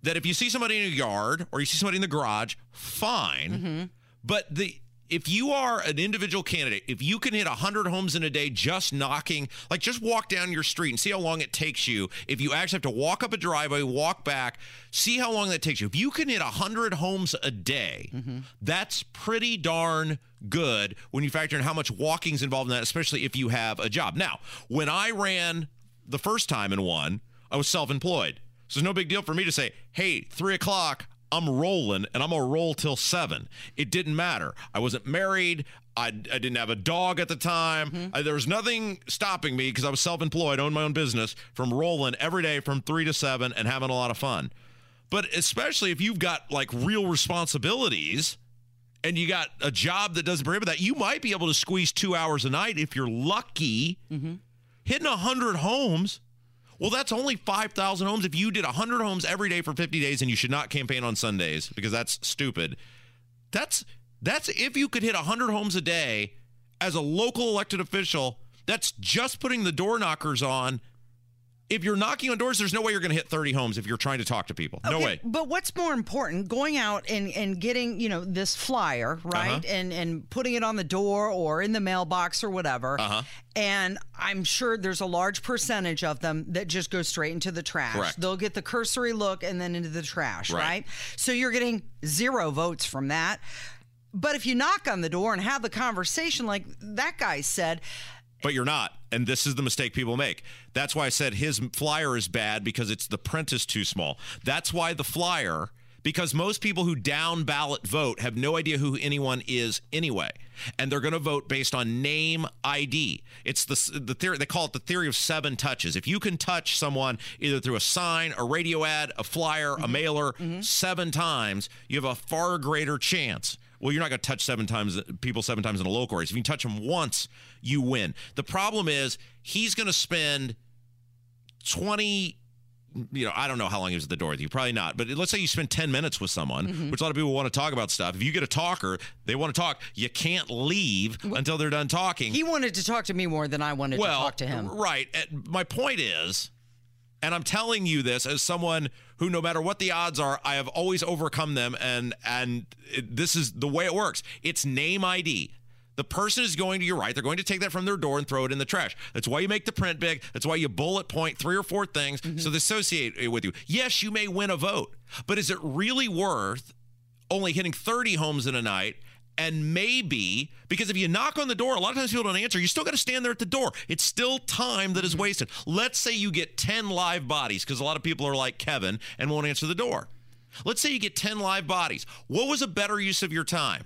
That 0.03 0.15
if 0.15 0.27
you 0.27 0.35
see 0.35 0.49
somebody 0.49 0.77
in 0.77 0.85
a 0.85 0.95
yard 0.95 1.47
or 1.51 1.59
you 1.59 1.65
see 1.65 1.77
somebody 1.77 1.97
in 1.97 2.01
the 2.01 2.07
garage, 2.07 2.55
fine. 2.71 3.51
Mm-hmm. 3.51 3.83
But 4.23 4.53
the 4.53 4.79
if 5.09 5.29
you 5.29 5.51
are 5.51 5.81
an 5.81 5.99
individual 5.99 6.43
candidate, 6.43 6.83
if 6.87 7.01
you 7.01 7.19
can 7.19 7.33
hit 7.33 7.47
100 7.47 7.87
homes 7.87 8.15
in 8.15 8.23
a 8.23 8.29
day 8.29 8.49
just 8.49 8.93
knocking, 8.93 9.47
like 9.69 9.79
just 9.79 10.01
walk 10.01 10.29
down 10.29 10.51
your 10.51 10.63
street 10.63 10.89
and 10.89 10.99
see 10.99 11.11
how 11.11 11.19
long 11.19 11.41
it 11.41 11.53
takes 11.53 11.87
you. 11.87 12.09
If 12.27 12.41
you 12.41 12.53
actually 12.53 12.77
have 12.77 12.83
to 12.83 12.89
walk 12.89 13.23
up 13.23 13.33
a 13.33 13.37
driveway, 13.37 13.83
walk 13.83 14.23
back, 14.23 14.57
see 14.91 15.17
how 15.17 15.31
long 15.31 15.49
that 15.49 15.61
takes 15.61 15.81
you. 15.81 15.87
If 15.87 15.95
you 15.95 16.11
can 16.11 16.29
hit 16.29 16.41
100 16.41 16.95
homes 16.95 17.35
a 17.43 17.51
day, 17.51 18.09
mm-hmm. 18.13 18.39
that's 18.61 19.03
pretty 19.03 19.57
darn 19.57 20.19
good 20.49 20.95
when 21.11 21.23
you 21.23 21.29
factor 21.29 21.57
in 21.57 21.63
how 21.63 21.73
much 21.73 21.91
walking's 21.91 22.43
involved 22.43 22.69
in 22.69 22.75
that, 22.75 22.83
especially 22.83 23.25
if 23.25 23.35
you 23.35 23.49
have 23.49 23.79
a 23.79 23.89
job. 23.89 24.15
Now, 24.15 24.39
when 24.67 24.89
I 24.89 25.11
ran 25.11 25.67
the 26.07 26.19
first 26.19 26.49
time 26.49 26.71
and 26.71 26.83
won, 26.83 27.21
I 27.51 27.57
was 27.57 27.67
self 27.67 27.89
employed. 27.89 28.39
So 28.67 28.79
it's 28.79 28.83
no 28.83 28.93
big 28.93 29.09
deal 29.09 29.21
for 29.21 29.33
me 29.33 29.43
to 29.43 29.51
say, 29.51 29.73
hey, 29.91 30.21
three 30.21 30.55
o'clock, 30.55 31.07
I'm 31.35 31.49
rolling 31.49 32.05
and 32.13 32.23
I'm 32.23 32.29
going 32.29 32.41
to 32.41 32.47
roll 32.47 32.73
till 32.73 32.95
seven. 32.95 33.49
It 33.75 33.89
didn't 33.89 34.15
matter. 34.15 34.53
I 34.73 34.79
wasn't 34.79 35.05
married. 35.05 35.65
I, 35.97 36.07
I 36.07 36.11
didn't 36.39 36.55
have 36.55 36.69
a 36.69 36.75
dog 36.75 37.19
at 37.19 37.27
the 37.27 37.35
time. 37.35 37.91
Mm-hmm. 37.91 38.15
I, 38.15 38.21
there 38.21 38.33
was 38.33 38.47
nothing 38.47 38.99
stopping 39.07 39.55
me 39.55 39.69
because 39.69 39.83
I 39.83 39.89
was 39.89 39.99
self 39.99 40.21
employed, 40.21 40.59
owned 40.59 40.75
my 40.75 40.83
own 40.83 40.93
business, 40.93 41.35
from 41.53 41.73
rolling 41.73 42.15
every 42.15 42.41
day 42.41 42.59
from 42.59 42.81
three 42.81 43.05
to 43.05 43.13
seven 43.13 43.53
and 43.53 43.67
having 43.67 43.89
a 43.89 43.93
lot 43.93 44.11
of 44.11 44.17
fun. 44.17 44.51
But 45.09 45.25
especially 45.35 45.91
if 45.91 46.01
you've 46.01 46.19
got 46.19 46.51
like 46.51 46.71
real 46.73 47.07
responsibilities 47.07 48.37
and 49.03 49.17
you 49.17 49.27
got 49.27 49.49
a 49.61 49.71
job 49.71 50.15
that 50.15 50.25
doesn't 50.25 50.45
prohibit 50.45 50.67
that, 50.67 50.79
you 50.79 50.95
might 50.95 51.21
be 51.21 51.31
able 51.31 51.47
to 51.47 51.53
squeeze 51.53 51.91
two 51.91 52.15
hours 52.15 52.45
a 52.45 52.49
night 52.49 52.79
if 52.79 52.95
you're 52.95 53.09
lucky. 53.09 53.99
Mm-hmm. 54.11 54.35
Hitting 54.83 55.07
100 55.07 55.57
homes. 55.57 56.21
Well, 56.79 56.89
that's 56.89 57.11
only 57.11 57.35
5,000 57.35 58.07
homes. 58.07 58.25
If 58.25 58.35
you 58.35 58.51
did 58.51 58.65
100 58.65 59.01
homes 59.01 59.25
every 59.25 59.49
day 59.49 59.61
for 59.61 59.73
50 59.73 59.99
days, 59.99 60.21
and 60.21 60.29
you 60.29 60.35
should 60.35 60.51
not 60.51 60.69
campaign 60.69 61.03
on 61.03 61.15
Sundays 61.15 61.69
because 61.69 61.91
that's 61.91 62.19
stupid. 62.21 62.77
That's 63.51 63.85
that's 64.21 64.49
if 64.49 64.75
you 64.75 64.89
could 64.89 65.03
hit 65.03 65.15
100 65.15 65.51
homes 65.51 65.75
a 65.75 65.81
day 65.81 66.33
as 66.81 66.95
a 66.95 67.01
local 67.01 67.49
elected 67.49 67.79
official. 67.79 68.39
That's 68.65 68.91
just 68.91 69.39
putting 69.39 69.63
the 69.63 69.71
door 69.71 69.99
knockers 69.99 70.41
on. 70.41 70.81
If 71.67 71.83
you're 71.83 71.95
knocking 71.95 72.29
on 72.29 72.37
doors, 72.37 72.59
there's 72.59 72.73
no 72.73 72.81
way 72.83 72.91
you're 72.91 73.01
going 73.01 73.09
to 73.09 73.15
hit 73.15 73.27
30 73.27 73.51
homes 73.53 73.77
if 73.79 73.87
you're 73.87 73.97
trying 73.97 74.19
to 74.19 74.25
talk 74.25 74.45
to 74.47 74.53
people. 74.53 74.81
No 74.85 74.97
Okay, 74.97 75.05
way. 75.05 75.19
But 75.23 75.47
what's 75.47 75.75
more 75.75 75.93
important, 75.93 76.47
going 76.47 76.77
out 76.77 77.09
and, 77.09 77.31
and 77.31 77.59
getting, 77.59 77.99
you 77.99 78.07
know, 78.07 78.23
this 78.23 78.55
flyer, 78.55 79.19
right? 79.23 79.49
Uh-huh. 79.53 79.61
And 79.67 79.91
and 79.91 80.29
putting 80.29 80.53
it 80.53 80.63
on 80.63 80.75
the 80.75 80.83
door 80.83 81.29
or 81.29 81.63
in 81.63 81.71
the 81.71 81.79
mailbox 81.79 82.43
or 82.43 82.51
whatever. 82.51 82.99
Uh-huh. 83.01 83.23
And 83.55 83.97
I'm 84.17 84.43
sure 84.43 84.77
there's 84.77 85.01
a 85.01 85.05
large 85.07 85.41
percentage 85.41 86.03
of 86.03 86.19
them 86.19 86.45
that 86.49 86.67
just 86.67 86.91
go 86.91 87.01
straight 87.01 87.31
into 87.33 87.51
the 87.51 87.63
trash. 87.63 87.95
Correct. 87.95 88.21
They'll 88.21 88.37
get 88.37 88.53
the 88.53 88.61
cursory 88.61 89.13
look 89.13 89.43
and 89.43 89.59
then 89.59 89.73
into 89.75 89.89
the 89.89 90.03
trash, 90.03 90.51
Right. 90.51 90.61
right? 90.61 90.85
So 91.15 91.31
you're 91.31 91.51
getting 91.51 91.81
zero 92.05 92.51
votes 92.51 92.85
from 92.85 93.07
that. 93.07 93.39
But 94.13 94.35
if 94.35 94.45
you 94.45 94.53
knock 94.55 94.87
on 94.89 95.01
the 95.01 95.09
door 95.09 95.33
and 95.33 95.41
have 95.41 95.61
the 95.61 95.69
conversation 95.69 96.45
like 96.45 96.65
that 96.79 97.17
guy 97.17 97.41
said, 97.41 97.81
But 98.45 98.53
you're 98.53 98.63
not. 98.63 98.93
And 99.11 99.25
this 99.25 99.47
is 99.47 99.55
the 99.55 99.63
mistake 99.63 99.95
people 99.95 100.17
make. 100.17 100.43
That's 100.73 100.95
why 100.95 101.07
I 101.07 101.09
said 101.09 101.33
his 101.33 101.59
flyer 101.73 102.15
is 102.15 102.27
bad 102.27 102.63
because 102.63 102.91
it's 102.91 103.07
the 103.07 103.17
print 103.17 103.51
is 103.51 103.65
too 103.65 103.83
small. 103.83 104.19
That's 104.43 104.71
why 104.71 104.93
the 104.93 105.03
flyer, 105.03 105.69
because 106.03 106.31
most 106.31 106.61
people 106.61 106.83
who 106.83 106.93
down 106.93 107.43
ballot 107.43 107.87
vote 107.87 108.19
have 108.19 108.37
no 108.37 108.55
idea 108.55 108.77
who 108.77 108.99
anyone 109.01 109.41
is 109.47 109.81
anyway. 109.91 110.29
And 110.77 110.91
they're 110.91 110.99
going 110.99 111.13
to 111.13 111.19
vote 111.19 111.49
based 111.49 111.73
on 111.73 112.03
name 112.03 112.45
ID. 112.63 113.23
It's 113.43 113.65
the, 113.65 113.99
the 113.99 114.13
theory, 114.13 114.37
they 114.37 114.45
call 114.45 114.65
it 114.65 114.73
the 114.73 114.79
theory 114.79 115.07
of 115.07 115.15
seven 115.15 115.55
touches. 115.55 115.95
If 115.95 116.07
you 116.07 116.19
can 116.19 116.37
touch 116.37 116.77
someone 116.77 117.17
either 117.39 117.59
through 117.59 117.77
a 117.77 117.81
sign, 117.81 118.35
a 118.37 118.43
radio 118.43 118.85
ad, 118.85 119.11
a 119.17 119.23
flyer, 119.23 119.73
a 119.73 119.77
mm-hmm. 119.77 119.91
mailer, 119.91 120.33
mm-hmm. 120.33 120.61
seven 120.61 121.09
times, 121.09 121.67
you 121.89 121.99
have 121.99 122.05
a 122.05 122.13
far 122.13 122.59
greater 122.59 122.99
chance 122.99 123.57
well, 123.85 123.93
you're 123.93 124.01
not 124.01 124.09
going 124.09 124.19
to 124.19 124.27
touch 124.27 124.43
seven 124.43 124.65
times 124.65 124.97
uh, 124.97 125.03
people 125.21 125.43
seven 125.43 125.63
times 125.63 125.79
in 125.79 125.85
a 125.85 125.89
local 125.89 126.17
race. 126.17 126.31
If 126.31 126.35
you 126.35 126.41
touch 126.41 126.63
them 126.63 126.83
once, 126.83 127.27
you 127.61 127.81
win. 127.81 128.15
The 128.33 128.41
problem 128.41 128.87
is 128.87 129.19
he's 129.43 129.75
going 129.75 129.85
to 129.85 129.93
spend 129.93 130.55
20 131.69 132.35
you 133.11 133.25
know, 133.25 133.31
I 133.35 133.47
don't 133.47 133.57
know 133.57 133.67
how 133.67 133.81
long 133.81 133.89
he 133.89 133.95
was 133.95 134.05
at 134.05 134.09
the 134.09 134.15
door 134.15 134.29
with 134.29 134.39
you. 134.39 134.47
Probably 134.47 134.71
not. 134.71 134.95
But 134.95 135.09
let's 135.09 135.29
say 135.29 135.37
you 135.37 135.47
spend 135.47 135.69
10 135.69 135.91
minutes 135.91 136.21
with 136.21 136.31
someone, 136.31 136.67
mm-hmm. 136.67 136.91
which 136.91 137.01
a 137.01 137.03
lot 137.03 137.09
of 137.09 137.15
people 137.15 137.33
want 137.33 137.45
to 137.45 137.59
talk 137.59 137.73
about 137.73 137.91
stuff. 137.91 138.15
If 138.15 138.23
you 138.23 138.31
get 138.31 138.41
a 138.41 138.47
talker, 138.47 138.97
they 139.25 139.35
want 139.35 139.53
to 139.53 139.59
talk. 139.59 139.81
You 139.95 140.09
can't 140.09 140.49
leave 140.49 141.17
until 141.23 141.57
they're 141.57 141.69
done 141.69 141.89
talking. 141.89 142.33
he 142.33 142.41
wanted 142.41 142.73
to 142.75 142.85
talk 142.85 143.03
to 143.05 143.13
me 143.13 143.27
more 143.27 143.49
than 143.49 143.61
I 143.61 143.73
wanted 143.73 143.99
well, 143.99 144.19
to 144.19 144.23
talk 144.23 144.37
to 144.37 144.47
him. 144.47 144.69
Right. 144.69 145.09
And 145.13 145.45
My 145.45 145.65
point 145.65 145.99
is, 145.99 146.51
and 147.21 147.35
I'm 147.35 147.43
telling 147.43 147.85
you 147.85 148.01
this 148.01 148.25
as 148.25 148.41
someone 148.41 148.89
who, 149.17 149.29
no 149.29 149.41
matter 149.41 149.61
what 149.61 149.79
the 149.79 149.91
odds 149.91 150.19
are, 150.19 150.39
I 150.43 150.55
have 150.55 150.67
always 150.69 151.03
overcome 151.03 151.55
them, 151.55 151.75
and 151.79 152.13
and 152.25 152.65
it, 152.91 153.15
this 153.15 153.35
is 153.35 153.53
the 153.53 153.67
way 153.67 153.85
it 153.85 153.93
works. 153.93 154.23
It's 154.43 154.65
name 154.65 155.03
ID. 155.03 155.51
The 155.95 156.03
person 156.03 156.43
is 156.43 156.55
going 156.55 156.81
to 156.81 156.85
your 156.85 156.97
right. 156.97 157.13
They're 157.13 157.23
going 157.23 157.37
to 157.37 157.43
take 157.43 157.61
that 157.61 157.71
from 157.71 157.85
their 157.85 157.95
door 157.95 158.17
and 158.17 158.27
throw 158.27 158.45
it 158.45 158.51
in 158.51 158.57
the 158.57 158.65
trash. 158.65 158.97
That's 159.13 159.27
why 159.27 159.39
you 159.39 159.47
make 159.47 159.65
the 159.65 159.71
print 159.71 159.99
big. 159.99 160.21
That's 160.33 160.45
why 160.45 160.55
you 160.55 160.67
bullet 160.67 161.07
point 161.07 161.37
three 161.37 161.55
or 161.55 161.63
four 161.63 161.85
things 161.85 162.19
mm-hmm. 162.21 162.37
so 162.37 162.49
they 162.49 162.57
associate 162.57 163.13
it 163.17 163.29
with 163.29 163.45
you. 163.45 163.53
Yes, 163.65 164.03
you 164.03 164.11
may 164.11 164.27
win 164.27 164.49
a 164.49 164.57
vote, 164.57 164.95
but 165.25 165.37
is 165.37 165.49
it 165.49 165.57
really 165.61 166.09
worth 166.09 166.73
only 167.31 167.53
hitting 167.53 167.71
30 167.71 168.15
homes 168.15 168.45
in 168.45 168.55
a 168.55 168.61
night? 168.61 168.97
And 169.37 169.73
maybe 169.73 170.51
because 170.69 170.89
if 170.89 170.97
you 170.97 171.07
knock 171.07 171.37
on 171.37 171.47
the 171.47 171.55
door, 171.55 171.75
a 171.75 171.79
lot 171.79 171.91
of 171.91 171.97
times 171.97 172.11
people 172.11 172.23
don't 172.23 172.37
answer. 172.37 172.59
You 172.59 172.67
still 172.67 172.83
got 172.83 172.91
to 172.91 172.97
stand 172.97 173.25
there 173.25 173.31
at 173.31 173.39
the 173.39 173.45
door. 173.45 173.71
It's 173.87 174.03
still 174.03 174.39
time 174.39 174.93
that 174.93 175.03
is 175.03 175.11
mm-hmm. 175.11 175.21
wasted. 175.21 175.49
Let's 175.65 175.99
say 175.99 176.13
you 176.13 176.31
get 176.31 176.57
10 176.57 176.89
live 176.89 177.27
bodies 177.27 177.65
because 177.65 177.79
a 177.79 177.83
lot 177.83 177.97
of 177.97 178.03
people 178.03 178.25
are 178.25 178.35
like 178.35 178.57
Kevin 178.57 178.99
and 179.19 179.29
won't 179.29 179.47
answer 179.47 179.67
the 179.67 179.75
door. 179.75 180.07
Let's 180.63 180.79
say 180.79 180.91
you 180.91 180.99
get 180.99 181.15
10 181.15 181.39
live 181.39 181.67
bodies. 181.67 182.05
What 182.27 182.47
was 182.47 182.61
a 182.61 182.67
better 182.67 182.99
use 182.99 183.23
of 183.23 183.33
your 183.33 183.43
time? 183.43 183.85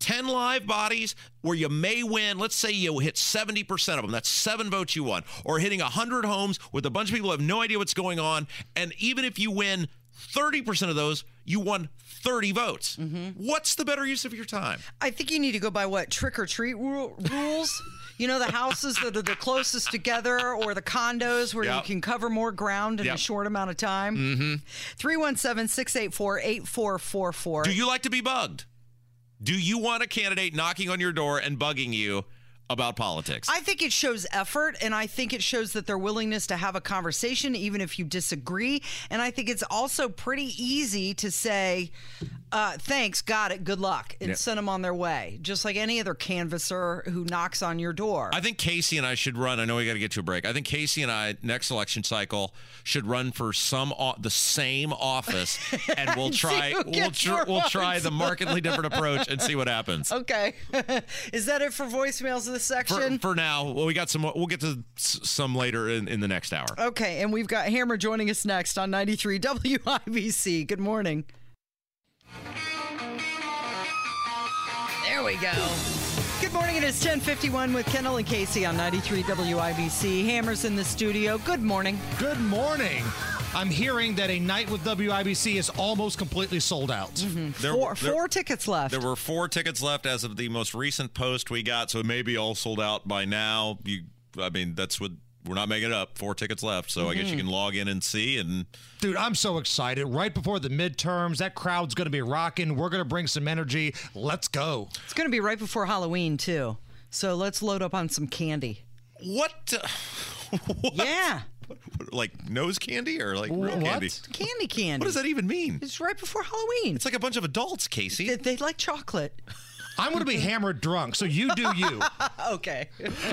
10 0.00 0.26
live 0.26 0.66
bodies 0.66 1.14
where 1.40 1.56
you 1.56 1.68
may 1.70 2.02
win. 2.02 2.38
Let's 2.38 2.56
say 2.56 2.70
you 2.70 2.98
hit 2.98 3.14
70% 3.14 3.94
of 3.94 4.02
them. 4.02 4.10
That's 4.10 4.28
seven 4.28 4.68
votes 4.68 4.94
you 4.94 5.04
won. 5.04 5.22
Or 5.44 5.58
hitting 5.58 5.80
100 5.80 6.26
homes 6.26 6.58
with 6.72 6.84
a 6.84 6.90
bunch 6.90 7.08
of 7.08 7.14
people 7.14 7.30
who 7.30 7.32
have 7.32 7.40
no 7.40 7.62
idea 7.62 7.78
what's 7.78 7.94
going 7.94 8.18
on. 8.18 8.46
And 8.76 8.92
even 8.98 9.24
if 9.24 9.38
you 9.38 9.50
win 9.50 9.88
30% 10.32 10.88
of 10.88 10.96
those, 10.96 11.24
you 11.44 11.60
won 11.60 11.88
30 12.22 12.52
votes. 12.52 12.98
What's 13.36 13.74
the 13.74 13.84
better 13.84 14.06
use 14.06 14.24
of 14.24 14.32
your 14.34 14.44
time? 14.44 14.80
I 15.00 15.10
think 15.10 15.30
you 15.30 15.38
need 15.38 15.52
to 15.52 15.58
go 15.58 15.70
by 15.70 15.86
what 15.86 16.10
trick 16.10 16.38
or 16.38 16.46
treat 16.46 16.74
ru- 16.74 17.14
rules. 17.30 17.82
You 18.16 18.28
know, 18.28 18.38
the 18.38 18.50
houses 18.52 18.96
that 19.02 19.16
are 19.16 19.22
the 19.22 19.34
closest 19.34 19.90
together 19.90 20.38
or 20.54 20.72
the 20.72 20.80
condos 20.82 21.52
where 21.52 21.64
you 21.78 21.82
can 21.82 22.00
cover 22.00 22.30
more 22.30 22.52
ground 22.52 23.00
in 23.00 23.06
a 23.08 23.16
short 23.18 23.46
amount 23.46 23.70
of 23.70 23.76
time. 23.76 24.16
Mm-hmm. 24.16 24.54
317 24.98 25.68
684 25.68 26.38
8444. 26.38 27.62
Do 27.64 27.72
you 27.74 27.86
like 27.86 28.02
to 28.02 28.10
be 28.10 28.20
bugged? 28.20 28.66
Do 29.42 29.52
you 29.52 29.78
want 29.78 30.02
a 30.02 30.06
candidate 30.06 30.54
knocking 30.54 30.88
on 30.90 31.00
your 31.00 31.12
door 31.12 31.38
and 31.38 31.58
bugging 31.58 31.92
you 31.92 32.24
about 32.70 32.96
politics? 32.96 33.48
I 33.50 33.60
think 33.60 33.82
it 33.82 33.92
shows 33.92 34.26
effort, 34.32 34.76
and 34.80 34.94
I 34.94 35.06
think 35.06 35.32
it 35.32 35.42
shows 35.42 35.72
that 35.72 35.86
their 35.86 35.98
willingness 35.98 36.46
to 36.48 36.56
have 36.56 36.76
a 36.76 36.80
conversation, 36.80 37.54
even 37.54 37.80
if 37.80 37.98
you 37.98 38.04
disagree. 38.04 38.82
And 39.10 39.20
I 39.20 39.30
think 39.30 39.48
it's 39.48 39.64
also 39.70 40.08
pretty 40.08 40.52
easy 40.62 41.14
to 41.14 41.30
say, 41.30 41.90
uh, 42.54 42.72
"Thanks, 42.78 43.20
got 43.20 43.52
it, 43.52 43.64
good 43.64 43.80
luck," 43.80 44.16
and 44.20 44.30
Yeah. 44.30 44.34
send 44.36 44.56
them 44.56 44.68
on 44.68 44.80
their 44.80 44.94
way, 44.94 45.38
just 45.42 45.64
like 45.64 45.76
any 45.76 46.00
other 46.00 46.14
canvasser 46.14 47.02
who 47.10 47.24
knocks 47.24 47.60
on 47.62 47.78
your 47.78 47.92
door. 47.92 48.30
I 48.32 48.40
think 48.40 48.56
Casey 48.56 48.96
and 48.96 49.06
I 49.06 49.14
should 49.16 49.36
run. 49.36 49.60
I 49.60 49.64
know 49.66 49.76
we 49.76 49.84
got 49.86 49.94
to 49.94 49.98
get 49.98 50.12
to 50.12 50.20
a 50.20 50.22
break. 50.22 50.46
I 50.46 50.52
think 50.52 50.64
Casey 50.64 51.02
and 51.02 51.10
I 51.12 51.36
next 51.42 51.70
election 51.70 52.02
cycle 52.04 52.54
should 52.84 53.06
run 53.06 53.32
for 53.32 53.52
some 53.52 53.92
o- 53.98 54.14
the 54.18 54.30
same 54.30 54.92
office, 54.92 55.58
and 55.96 56.14
we'll 56.16 56.30
try 56.30 56.72
we'll 56.86 57.10
tr- 57.10 57.44
we'll 57.46 57.62
try 57.62 57.98
the 57.98 58.10
markedly 58.10 58.60
different 58.60 58.94
approach 58.94 59.28
and 59.28 59.42
see 59.42 59.56
what 59.56 59.68
happens. 59.68 60.12
okay, 60.12 60.54
is 61.32 61.46
that 61.46 61.60
it 61.60 61.72
for 61.74 61.86
voicemails 61.86 62.46
of 62.46 62.52
this 62.54 62.68
For, 62.68 62.74
section? 62.74 63.18
for 63.18 63.34
now, 63.34 63.64
well, 63.70 63.84
we 63.86 63.94
got 63.94 64.08
some. 64.08 64.22
We'll 64.22 64.46
get 64.46 64.60
to 64.60 64.82
some 64.96 65.54
later 65.56 65.88
in, 65.90 66.06
in 66.08 66.20
the 66.20 66.28
next 66.28 66.52
hour. 66.52 66.66
okay, 66.78 67.20
and 67.22 67.32
we've 67.32 67.48
got 67.48 67.66
Hammer 67.66 67.96
joining 67.96 68.30
us 68.30 68.44
next 68.44 68.78
on 68.78 68.90
93 68.90 69.40
WIBC. 69.40 70.66
Good 70.66 70.78
morning. 70.80 71.24
There 75.04 75.22
we 75.22 75.36
go. 75.36 75.52
Good 76.40 76.52
morning. 76.52 76.76
It 76.76 76.84
is 76.84 76.94
1051 77.04 77.72
with 77.72 77.86
Kendall 77.86 78.16
and 78.16 78.26
Casey 78.26 78.64
on 78.66 78.76
93 78.76 79.22
WIBC. 79.22 80.24
Hammer's 80.24 80.64
in 80.64 80.74
the 80.76 80.84
studio. 80.84 81.38
Good 81.38 81.62
morning. 81.62 81.98
Good 82.18 82.40
morning. 82.40 83.04
I'm 83.54 83.68
hearing 83.70 84.16
that 84.16 84.30
a 84.30 84.40
night 84.40 84.68
with 84.70 84.82
WIBC 84.82 85.56
is 85.56 85.70
almost 85.70 86.18
completely 86.18 86.58
sold 86.58 86.90
out. 86.90 87.14
Mm-hmm. 87.14 87.62
There- 87.62 87.72
Four, 87.74 87.94
there- 87.94 88.12
four 88.12 88.28
tickets 88.28 88.66
left. 88.66 88.90
There 88.90 89.00
were 89.00 89.14
four 89.14 89.46
tickets 89.48 89.80
left 89.80 90.06
as 90.06 90.24
of 90.24 90.36
the 90.36 90.48
most 90.48 90.74
recent 90.74 91.14
post 91.14 91.50
we 91.50 91.62
got, 91.62 91.90
so 91.90 92.00
it 92.00 92.06
may 92.06 92.22
be 92.22 92.36
all 92.36 92.54
sold 92.54 92.80
out 92.80 93.06
by 93.06 93.24
now. 93.24 93.78
You, 93.84 94.00
I 94.40 94.50
mean, 94.50 94.74
that's 94.74 95.00
what 95.00 95.12
we're 95.46 95.54
not 95.54 95.68
making 95.68 95.90
it 95.90 95.94
up. 95.94 96.16
Four 96.16 96.34
tickets 96.34 96.62
left, 96.62 96.90
so 96.90 97.08
I 97.08 97.14
guess 97.14 97.24
you 97.24 97.30
mm-hmm. 97.30 97.38
can 97.40 97.46
log 97.48 97.76
in 97.76 97.88
and 97.88 98.02
see. 98.02 98.38
And 98.38 98.66
Dude, 99.00 99.16
I'm 99.16 99.34
so 99.34 99.58
excited. 99.58 100.06
Right 100.06 100.32
before 100.32 100.58
the 100.58 100.70
midterms, 100.70 101.38
that 101.38 101.54
crowd's 101.54 101.94
going 101.94 102.06
to 102.06 102.10
be 102.10 102.22
rocking. 102.22 102.76
We're 102.76 102.88
going 102.88 103.02
to 103.02 103.08
bring 103.08 103.26
some 103.26 103.46
energy. 103.46 103.94
Let's 104.14 104.48
go. 104.48 104.88
it's 105.04 105.12
going 105.12 105.26
to 105.26 105.32
be 105.32 105.40
right 105.40 105.58
before 105.58 105.86
Halloween, 105.86 106.36
too. 106.36 106.78
So 107.10 107.34
let's 107.34 107.62
load 107.62 107.82
up 107.82 107.94
on 107.94 108.08
some 108.08 108.26
candy. 108.26 108.84
what? 109.22 109.72
what? 110.80 110.94
Yeah, 110.94 111.42
Like 112.10 112.48
nose 112.48 112.78
candy 112.78 113.20
or 113.20 113.36
like 113.36 113.50
real 113.50 113.78
What? 113.78 113.84
candy? 113.84 114.10
candy 114.32 114.66
candy. 114.66 115.04
What 115.04 115.06
does 115.06 115.14
that 115.14 115.26
even 115.26 115.46
mean? 115.46 115.78
It's 115.82 116.00
right 116.00 116.18
before 116.18 116.42
Halloween. 116.42 116.96
It's 116.96 117.04
like 117.04 117.14
a 117.14 117.18
bunch 117.20 117.36
of 117.36 117.44
adults, 117.44 117.86
Casey. 117.86 118.28
They, 118.28 118.36
they 118.36 118.56
like 118.56 118.78
chocolate. 118.78 119.40
I'm 119.98 120.08
going 120.12 120.20
to 120.24 120.24
be 120.30 120.38
hammered 120.38 120.80
drunk, 120.80 121.14
so 121.14 121.24
you 121.24 121.54
do 121.54 121.72
you. 121.76 122.00
Okay. 122.52 122.88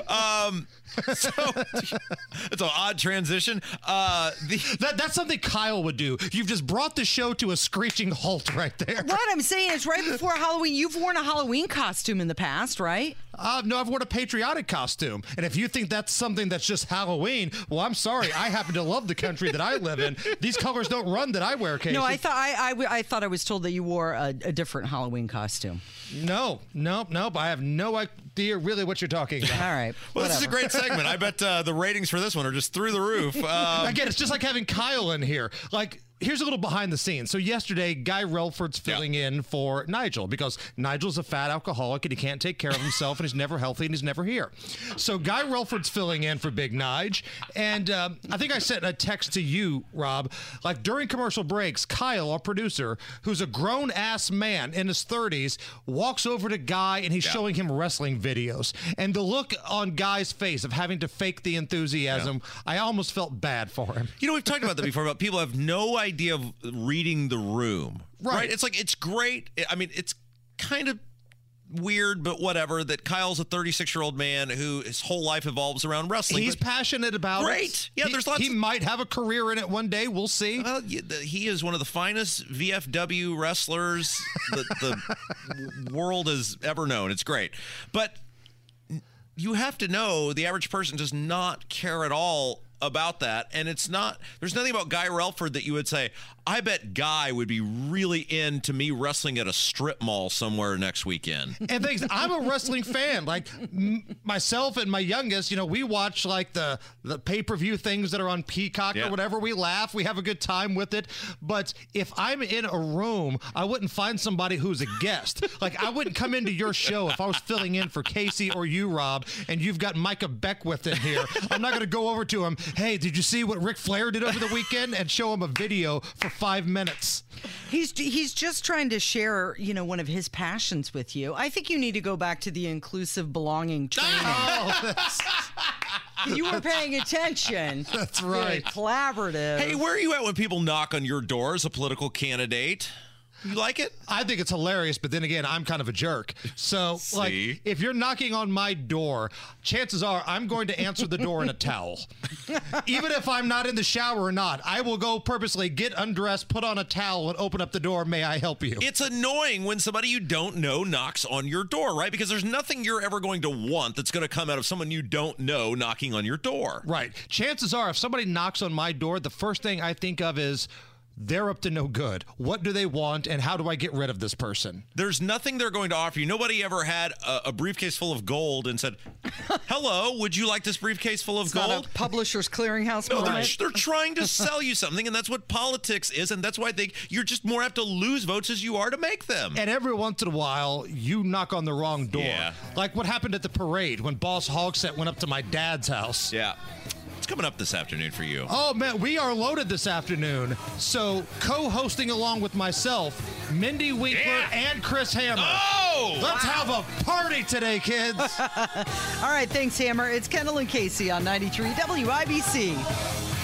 Um, 0.07 0.67
so 1.13 1.29
it's 1.73 2.61
an 2.61 2.69
odd 2.75 2.97
transition. 2.97 3.61
Uh, 3.85 4.31
the 4.47 4.57
That, 4.79 4.97
that's 4.97 5.13
something 5.15 5.39
Kyle 5.39 5.83
would 5.83 5.97
do. 5.97 6.17
You've 6.31 6.47
just 6.47 6.65
brought 6.65 6.95
the 6.95 7.03
show 7.03 7.33
to 7.33 7.51
a 7.51 7.57
screeching 7.57 8.11
halt 8.11 8.55
right 8.55 8.77
there. 8.77 9.03
What 9.03 9.19
I'm 9.31 9.41
saying 9.41 9.71
is, 9.71 9.85
right 9.85 10.03
before 10.05 10.31
Halloween, 10.31 10.73
you've 10.75 10.95
worn 10.95 11.17
a 11.17 11.23
Halloween 11.23 11.67
costume 11.67 12.21
in 12.21 12.27
the 12.29 12.35
past, 12.35 12.79
right? 12.79 13.17
Uh, 13.37 13.61
no, 13.65 13.77
I've 13.77 13.87
worn 13.89 14.01
a 14.01 14.05
patriotic 14.05 14.67
costume. 14.67 15.23
And 15.37 15.45
if 15.45 15.55
you 15.55 15.67
think 15.67 15.89
that's 15.89 16.11
something 16.11 16.47
that's 16.49 16.65
just 16.65 16.85
Halloween, 16.85 17.51
well, 17.69 17.79
I'm 17.79 17.93
sorry. 17.93 18.31
I 18.33 18.49
happen 18.49 18.73
to 18.75 18.83
love 18.83 19.07
the 19.07 19.15
country 19.15 19.51
that 19.51 19.61
I 19.61 19.75
live 19.77 19.99
in. 19.99 20.15
These 20.41 20.57
colors 20.57 20.87
don't 20.87 21.09
run 21.09 21.31
that 21.33 21.41
I 21.41 21.55
wear, 21.55 21.77
Casey. 21.77 21.95
No, 21.95 22.03
I 22.03 22.17
thought 22.17 22.35
I, 22.35 22.53
I, 22.55 22.69
w- 22.71 22.89
I 22.89 23.01
thought 23.01 23.23
I 23.23 23.27
was 23.27 23.43
told 23.43 23.63
that 23.63 23.71
you 23.71 23.83
wore 23.83 24.13
a, 24.13 24.27
a 24.43 24.51
different 24.51 24.89
Halloween 24.89 25.27
costume. 25.27 25.81
No, 26.13 26.50
no, 26.73 27.05
nope. 27.09 27.37
I 27.37 27.47
have 27.49 27.61
no 27.61 27.95
idea 27.95 28.57
really 28.57 28.83
what 28.83 29.01
you're 29.01 29.07
talking 29.07 29.43
about. 29.43 29.61
All 29.61 29.73
right. 29.73 29.93
well, 30.13 30.27
this 30.27 30.37
is 30.37 30.43
a 30.43 30.47
great 30.47 30.71
segment. 30.71 31.07
I 31.07 31.17
bet 31.17 31.41
uh, 31.41 31.63
the 31.63 31.73
ratings 31.73 32.09
for 32.09 32.19
this 32.19 32.35
one 32.35 32.45
are 32.45 32.51
just 32.51 32.73
through 32.73 32.91
the 32.91 33.01
roof. 33.01 33.35
Um, 33.43 33.87
Again, 33.87 34.07
it's 34.07 34.17
just 34.17 34.31
like 34.31 34.41
having 34.41 34.65
Kyle 34.65 35.11
in 35.11 35.21
here. 35.21 35.51
Like, 35.71 36.01
here's 36.21 36.41
a 36.41 36.43
little 36.43 36.59
behind 36.59 36.93
the 36.93 36.97
scenes. 36.97 37.31
So 37.31 37.37
yesterday, 37.37 37.95
Guy 37.95 38.23
Relford's 38.23 38.79
filling 38.79 39.15
in 39.15 39.41
for 39.41 39.85
Nigel 39.87 40.27
because 40.27 40.57
Nigel's 40.77 41.17
a 41.17 41.23
fat 41.23 41.49
alcoholic 41.49 42.05
and 42.05 42.11
he 42.11 42.15
can't 42.15 42.41
take 42.41 42.57
care 42.59 42.71
of 42.71 42.77
himself 42.77 43.19
and 43.19 43.25
he's 43.25 43.35
never 43.35 43.57
healthy 43.57 43.85
and 43.85 43.93
he's 43.93 44.03
never 44.03 44.23
here. 44.23 44.51
So 44.97 45.17
Guy 45.17 45.41
Relford's 45.43 45.89
filling 45.89 46.23
in 46.23 46.37
for 46.37 46.51
Big 46.51 46.73
Nige, 46.73 47.23
and 47.55 47.89
um, 47.89 48.19
I 48.31 48.37
think 48.37 48.55
I 48.55 48.59
sent 48.59 48.85
a 48.85 48.93
text 48.93 49.33
to 49.33 49.41
you, 49.41 49.83
Rob. 49.93 50.31
Like 50.63 50.83
during 50.83 51.07
commercial 51.07 51.43
breaks, 51.43 51.85
Kyle, 51.85 52.29
our 52.31 52.39
producer, 52.39 52.97
who's 53.23 53.41
a 53.41 53.47
grown 53.47 53.91
ass 53.91 54.29
man 54.29 54.73
in 54.73 54.87
his 54.87 55.03
30s, 55.03 55.57
walks 55.85 56.25
over 56.25 56.49
to 56.49 56.57
Guy 56.57 56.99
and 56.99 57.11
he's 57.11 57.23
showing 57.23 57.55
him 57.55 57.71
wrestling 57.71 58.19
videos. 58.19 58.73
And 58.97 59.13
the 59.13 59.21
look 59.21 59.53
on 59.67 59.95
Guy's 59.95 60.31
face 60.31 60.63
of 60.63 60.73
having 60.73 60.99
to 60.99 61.07
fake 61.07 61.43
the 61.43 61.55
enthusiasm, 61.55 62.41
I 62.65 62.77
almost 62.77 63.11
felt 63.11 63.41
bad 63.41 63.71
for 63.71 63.93
him. 63.93 64.07
You 64.19 64.27
know, 64.27 64.35
we've 64.35 64.43
talked 64.43 64.63
about 64.63 64.77
that 64.77 64.83
before 64.83 65.03
about 65.03 65.17
people 65.19 65.39
have 65.39 65.57
no 65.57 65.97
idea 65.97 66.10
of 66.19 66.53
reading 66.73 67.29
the 67.29 67.37
room. 67.37 68.03
Right. 68.21 68.49
It's 68.51 68.63
like, 68.63 68.79
it's 68.79 68.95
great. 68.95 69.49
I 69.69 69.75
mean, 69.75 69.89
it's 69.93 70.13
kind 70.57 70.87
of 70.87 70.99
weird, 71.73 72.21
but 72.21 72.41
whatever, 72.41 72.83
that 72.83 73.05
Kyle's 73.05 73.39
a 73.39 73.45
36 73.45 73.95
year 73.95 74.01
old 74.01 74.17
man 74.17 74.49
who 74.49 74.81
his 74.81 74.99
whole 75.01 75.23
life 75.23 75.45
evolves 75.45 75.85
around 75.85 76.09
wrestling. 76.09 76.43
He's 76.43 76.55
passionate 76.55 77.15
about 77.15 77.43
Great. 77.45 77.63
it. 77.69 77.89
Yeah, 77.95 78.05
He- 78.07 78.11
there's 78.11 78.27
lots 78.27 78.41
He 78.41 78.47
of- 78.47 78.53
might 78.55 78.83
have 78.83 78.99
a 78.99 79.05
career 79.05 79.51
in 79.53 79.57
it 79.57 79.69
one 79.69 79.87
day. 79.87 80.07
We'll 80.09 80.27
see. 80.27 80.59
well, 80.59 80.81
he 80.81 81.47
is 81.47 81.63
one 81.63 81.73
of 81.73 81.79
the 81.79 81.85
finest 81.85 82.45
VFW 82.51 83.37
wrestlers 83.37 84.19
that 84.51 84.65
the 84.81 85.91
world 85.93 86.27
has 86.27 86.57
ever 86.61 86.85
known. 86.87 87.09
It's 87.09 87.23
great. 87.23 87.51
But 87.93 88.17
you 89.37 89.53
have 89.53 89.77
to 89.77 89.87
know 89.87 90.33
the 90.33 90.45
average 90.45 90.69
person 90.69 90.97
does 90.97 91.13
not 91.13 91.69
care 91.69 92.03
at 92.03 92.11
all 92.11 92.63
about 92.81 93.19
that. 93.19 93.47
And 93.53 93.67
it's 93.67 93.89
not, 93.89 94.19
there's 94.39 94.55
nothing 94.55 94.71
about 94.71 94.89
Guy 94.89 95.07
Relford 95.07 95.53
that 95.53 95.65
you 95.65 95.73
would 95.73 95.87
say, 95.87 96.11
I 96.47 96.61
bet 96.61 96.93
Guy 96.93 97.31
would 97.31 97.47
be 97.47 97.61
really 97.61 98.21
into 98.21 98.73
me 98.73 98.89
wrestling 98.91 99.37
at 99.37 99.47
a 99.47 99.53
strip 99.53 100.01
mall 100.01 100.29
somewhere 100.29 100.75
next 100.77 101.05
weekend. 101.05 101.55
and 101.69 101.85
things. 101.85 102.03
I'm 102.09 102.31
a 102.31 102.49
wrestling 102.49 102.83
fan. 102.83 103.25
Like 103.25 103.47
m- 103.61 104.03
myself 104.23 104.77
and 104.77 104.89
my 104.89 104.99
youngest, 104.99 105.51
you 105.51 105.57
know, 105.57 105.65
we 105.65 105.83
watch 105.83 106.25
like 106.25 106.53
the 106.53 106.79
the 107.03 107.19
pay 107.19 107.43
per 107.43 107.55
view 107.55 107.77
things 107.77 108.09
that 108.11 108.19
are 108.21 108.27
on 108.29 108.41
Peacock 108.43 108.95
Yeah. 108.95 109.07
or 109.07 109.11
whatever. 109.11 109.37
We 109.39 109.53
laugh, 109.53 109.93
we 109.93 110.03
have 110.05 110.17
a 110.17 110.21
good 110.23 110.41
time 110.41 110.73
with 110.73 110.93
it. 110.93 111.07
But 111.41 111.73
if 111.93 112.11
I'm 112.17 112.41
in 112.41 112.65
a 112.65 112.77
room, 112.79 113.37
I 113.55 113.63
wouldn't 113.65 113.91
find 113.91 114.19
somebody 114.19 114.55
who's 114.57 114.81
a 114.81 114.87
guest. 114.99 115.45
like 115.61 115.81
I 115.83 115.89
wouldn't 115.91 116.15
come 116.15 116.33
into 116.33 116.51
your 116.51 116.73
show 116.73 117.09
if 117.09 117.21
I 117.21 117.27
was 117.27 117.37
filling 117.37 117.75
in 117.75 117.89
for 117.89 118.01
Casey 118.01 118.49
or 118.51 118.65
you, 118.65 118.89
Rob, 118.89 119.25
and 119.47 119.61
you've 119.61 119.77
got 119.79 119.95
Micah 119.95 120.27
Beckwith 120.27 120.87
in 120.87 120.97
here. 120.97 121.23
I'm 121.51 121.61
not 121.61 121.69
going 121.69 121.81
to 121.81 121.85
go 121.87 122.09
over 122.09 122.25
to 122.25 122.45
him. 122.45 122.57
Hey, 122.75 122.97
did 122.97 123.15
you 123.15 123.21
see 123.23 123.43
what 123.43 123.61
Ric 123.61 123.77
Flair 123.77 124.09
did 124.09 124.23
over 124.23 124.39
the 124.39 124.51
weekend? 124.53 124.95
And 124.95 125.09
show 125.11 125.33
him 125.33 125.43
a 125.43 125.47
video 125.47 125.99
for 125.99 126.30
five 126.31 126.67
minutes. 126.67 127.23
He's 127.69 127.97
he's 127.97 128.33
just 128.33 128.65
trying 128.65 128.89
to 128.89 128.99
share, 128.99 129.55
you 129.57 129.73
know, 129.73 129.85
one 129.85 129.99
of 129.99 130.07
his 130.07 130.27
passions 130.27 130.93
with 130.93 131.15
you. 131.15 131.33
I 131.33 131.49
think 131.49 131.69
you 131.69 131.77
need 131.77 131.93
to 131.93 132.01
go 132.01 132.17
back 132.17 132.41
to 132.41 132.51
the 132.51 132.67
inclusive 132.67 133.31
belonging 133.33 133.89
oh, 133.97 134.01
training. 134.01 134.19
Oh, 134.23 134.93
that's, 134.95 135.21
you 136.27 136.51
were 136.51 136.61
paying 136.61 136.95
attention. 136.95 137.85
that's 137.93 138.19
Very 138.19 138.39
right. 138.39 138.65
collaborative. 138.65 139.59
hey, 139.59 139.75
where 139.75 139.93
are 139.93 139.99
you 139.99 140.13
at 140.13 140.23
when 140.23 140.35
people 140.35 140.59
knock 140.59 140.93
on 140.93 141.05
your 141.05 141.21
door 141.21 141.55
as 141.55 141.65
a 141.65 141.69
political 141.69 142.09
candidate? 142.09 142.89
You 143.43 143.55
like 143.55 143.79
it? 143.79 143.93
I 144.07 144.23
think 144.23 144.39
it's 144.39 144.49
hilarious, 144.49 144.97
but 144.97 145.11
then 145.11 145.23
again, 145.23 145.45
I'm 145.45 145.65
kind 145.65 145.81
of 145.81 145.89
a 145.89 145.91
jerk. 145.91 146.33
So, 146.55 146.99
like, 147.15 147.33
if 147.65 147.79
you're 147.79 147.93
knocking 147.93 148.33
on 148.33 148.51
my 148.51 148.73
door, 148.73 149.31
chances 149.61 150.03
are 150.03 150.23
I'm 150.25 150.47
going 150.47 150.67
to 150.67 150.79
answer 150.79 151.07
the 151.07 151.17
door 151.17 151.41
in 151.43 151.49
a 151.49 151.53
towel. 151.53 151.99
Even 152.85 153.11
if 153.11 153.27
I'm 153.27 153.47
not 153.47 153.65
in 153.65 153.75
the 153.75 153.83
shower 153.83 154.21
or 154.21 154.31
not, 154.31 154.61
I 154.65 154.81
will 154.81 154.97
go 154.97 155.19
purposely 155.19 155.69
get 155.69 155.93
undressed, 155.97 156.49
put 156.49 156.63
on 156.63 156.77
a 156.77 156.83
towel, 156.83 157.29
and 157.29 157.37
open 157.39 157.61
up 157.61 157.71
the 157.71 157.79
door. 157.79 158.05
May 158.05 158.23
I 158.23 158.37
help 158.37 158.63
you? 158.63 158.77
It's 158.81 159.01
annoying 159.01 159.63
when 159.63 159.79
somebody 159.79 160.07
you 160.07 160.19
don't 160.19 160.57
know 160.57 160.83
knocks 160.83 161.25
on 161.25 161.47
your 161.47 161.63
door, 161.63 161.95
right? 161.95 162.11
Because 162.11 162.29
there's 162.29 162.45
nothing 162.45 162.83
you're 162.83 163.01
ever 163.01 163.19
going 163.19 163.41
to 163.41 163.49
want 163.49 163.95
that's 163.95 164.11
going 164.11 164.23
to 164.23 164.29
come 164.29 164.49
out 164.49 164.57
of 164.57 164.65
someone 164.65 164.91
you 164.91 165.01
don't 165.01 165.39
know 165.39 165.73
knocking 165.73 166.13
on 166.13 166.25
your 166.25 166.37
door. 166.37 166.83
Right. 166.85 167.11
Chances 167.27 167.73
are, 167.73 167.89
if 167.89 167.97
somebody 167.97 168.25
knocks 168.25 168.61
on 168.61 168.73
my 168.73 168.91
door, 168.91 169.19
the 169.19 169.29
first 169.29 169.63
thing 169.63 169.81
I 169.81 169.93
think 169.93 170.21
of 170.21 170.37
is 170.37 170.67
they're 171.27 171.49
up 171.49 171.61
to 171.61 171.69
no 171.69 171.87
good. 171.87 172.25
What 172.37 172.63
do 172.63 172.71
they 172.71 172.85
want, 172.85 173.27
and 173.27 173.41
how 173.41 173.57
do 173.57 173.69
I 173.69 173.75
get 173.75 173.93
rid 173.93 174.09
of 174.09 174.19
this 174.19 174.33
person? 174.33 174.83
There's 174.95 175.21
nothing 175.21 175.57
they're 175.57 175.71
going 175.71 175.89
to 175.91 175.95
offer 175.95 176.19
you. 176.19 176.25
Nobody 176.25 176.63
ever 176.63 176.83
had 176.83 177.13
a, 177.25 177.41
a 177.45 177.51
briefcase 177.51 177.95
full 177.97 178.11
of 178.11 178.25
gold 178.25 178.67
and 178.67 178.79
said, 178.79 178.95
"Hello, 179.67 180.17
would 180.17 180.35
you 180.35 180.47
like 180.47 180.63
this 180.63 180.77
briefcase 180.77 181.21
full 181.21 181.39
of 181.39 181.45
It's 181.47 181.53
gold?" 181.53 181.69
not 181.69 181.85
a 181.85 181.89
publisher's 181.89 182.49
clearinghouse 182.49 183.09
No, 183.09 183.21
they're, 183.21 183.43
they're 183.59 183.69
trying 183.69 184.15
to 184.15 184.27
sell 184.27 184.61
you 184.61 184.75
something, 184.75 185.05
and 185.07 185.15
that's 185.15 185.29
what 185.29 185.47
politics 185.47 186.09
is, 186.11 186.31
and 186.31 186.43
that's 186.43 186.57
why 186.57 186.71
they 186.71 186.91
you're 187.09 187.23
just 187.23 187.45
more 187.45 187.61
apt 187.61 187.75
to 187.75 187.83
lose 187.83 188.23
votes 188.23 188.49
as 188.49 188.63
you 188.63 188.77
are 188.77 188.89
to 188.89 188.97
make 188.97 189.25
them. 189.27 189.53
And 189.57 189.69
every 189.69 189.93
once 189.93 190.21
in 190.21 190.27
a 190.27 190.31
while, 190.31 190.85
you 190.87 191.23
knock 191.23 191.53
on 191.53 191.65
the 191.65 191.73
wrong 191.73 192.07
door. 192.07 192.23
Yeah. 192.23 192.53
Like 192.75 192.95
what 192.95 193.05
happened 193.05 193.35
at 193.35 193.43
the 193.43 193.49
parade 193.49 193.99
when 193.99 194.15
Boss 194.15 194.49
Hogsett 194.49 194.97
went 194.97 195.09
up 195.09 195.19
to 195.19 195.27
my 195.27 195.41
dad's 195.41 195.87
house. 195.87 196.33
Yeah. 196.33 196.55
It's 197.31 197.37
coming 197.37 197.47
up 197.47 197.57
this 197.57 197.73
afternoon 197.73 198.11
for 198.11 198.23
you. 198.23 198.45
Oh 198.49 198.73
man, 198.73 198.99
we 198.99 199.17
are 199.17 199.33
loaded 199.33 199.69
this 199.69 199.87
afternoon. 199.87 200.57
So 200.77 201.23
co-hosting 201.39 202.09
along 202.09 202.41
with 202.41 202.53
myself, 202.55 203.49
Mindy 203.53 203.93
Winkler 203.93 204.43
and 204.51 204.83
Chris 204.83 205.13
Hammer. 205.13 205.41
Oh! 205.41 206.19
Let's 206.21 206.43
have 206.43 206.67
a 206.67 206.83
party 207.05 207.43
today, 207.43 207.79
kids. 207.79 208.19
All 208.39 209.29
right, 209.29 209.47
thanks, 209.49 209.77
Hammer. 209.77 210.09
It's 210.09 210.27
Kendall 210.27 210.57
and 210.57 210.67
Casey 210.67 211.09
on 211.09 211.23
93 211.23 211.67
WIBC. 211.69 213.40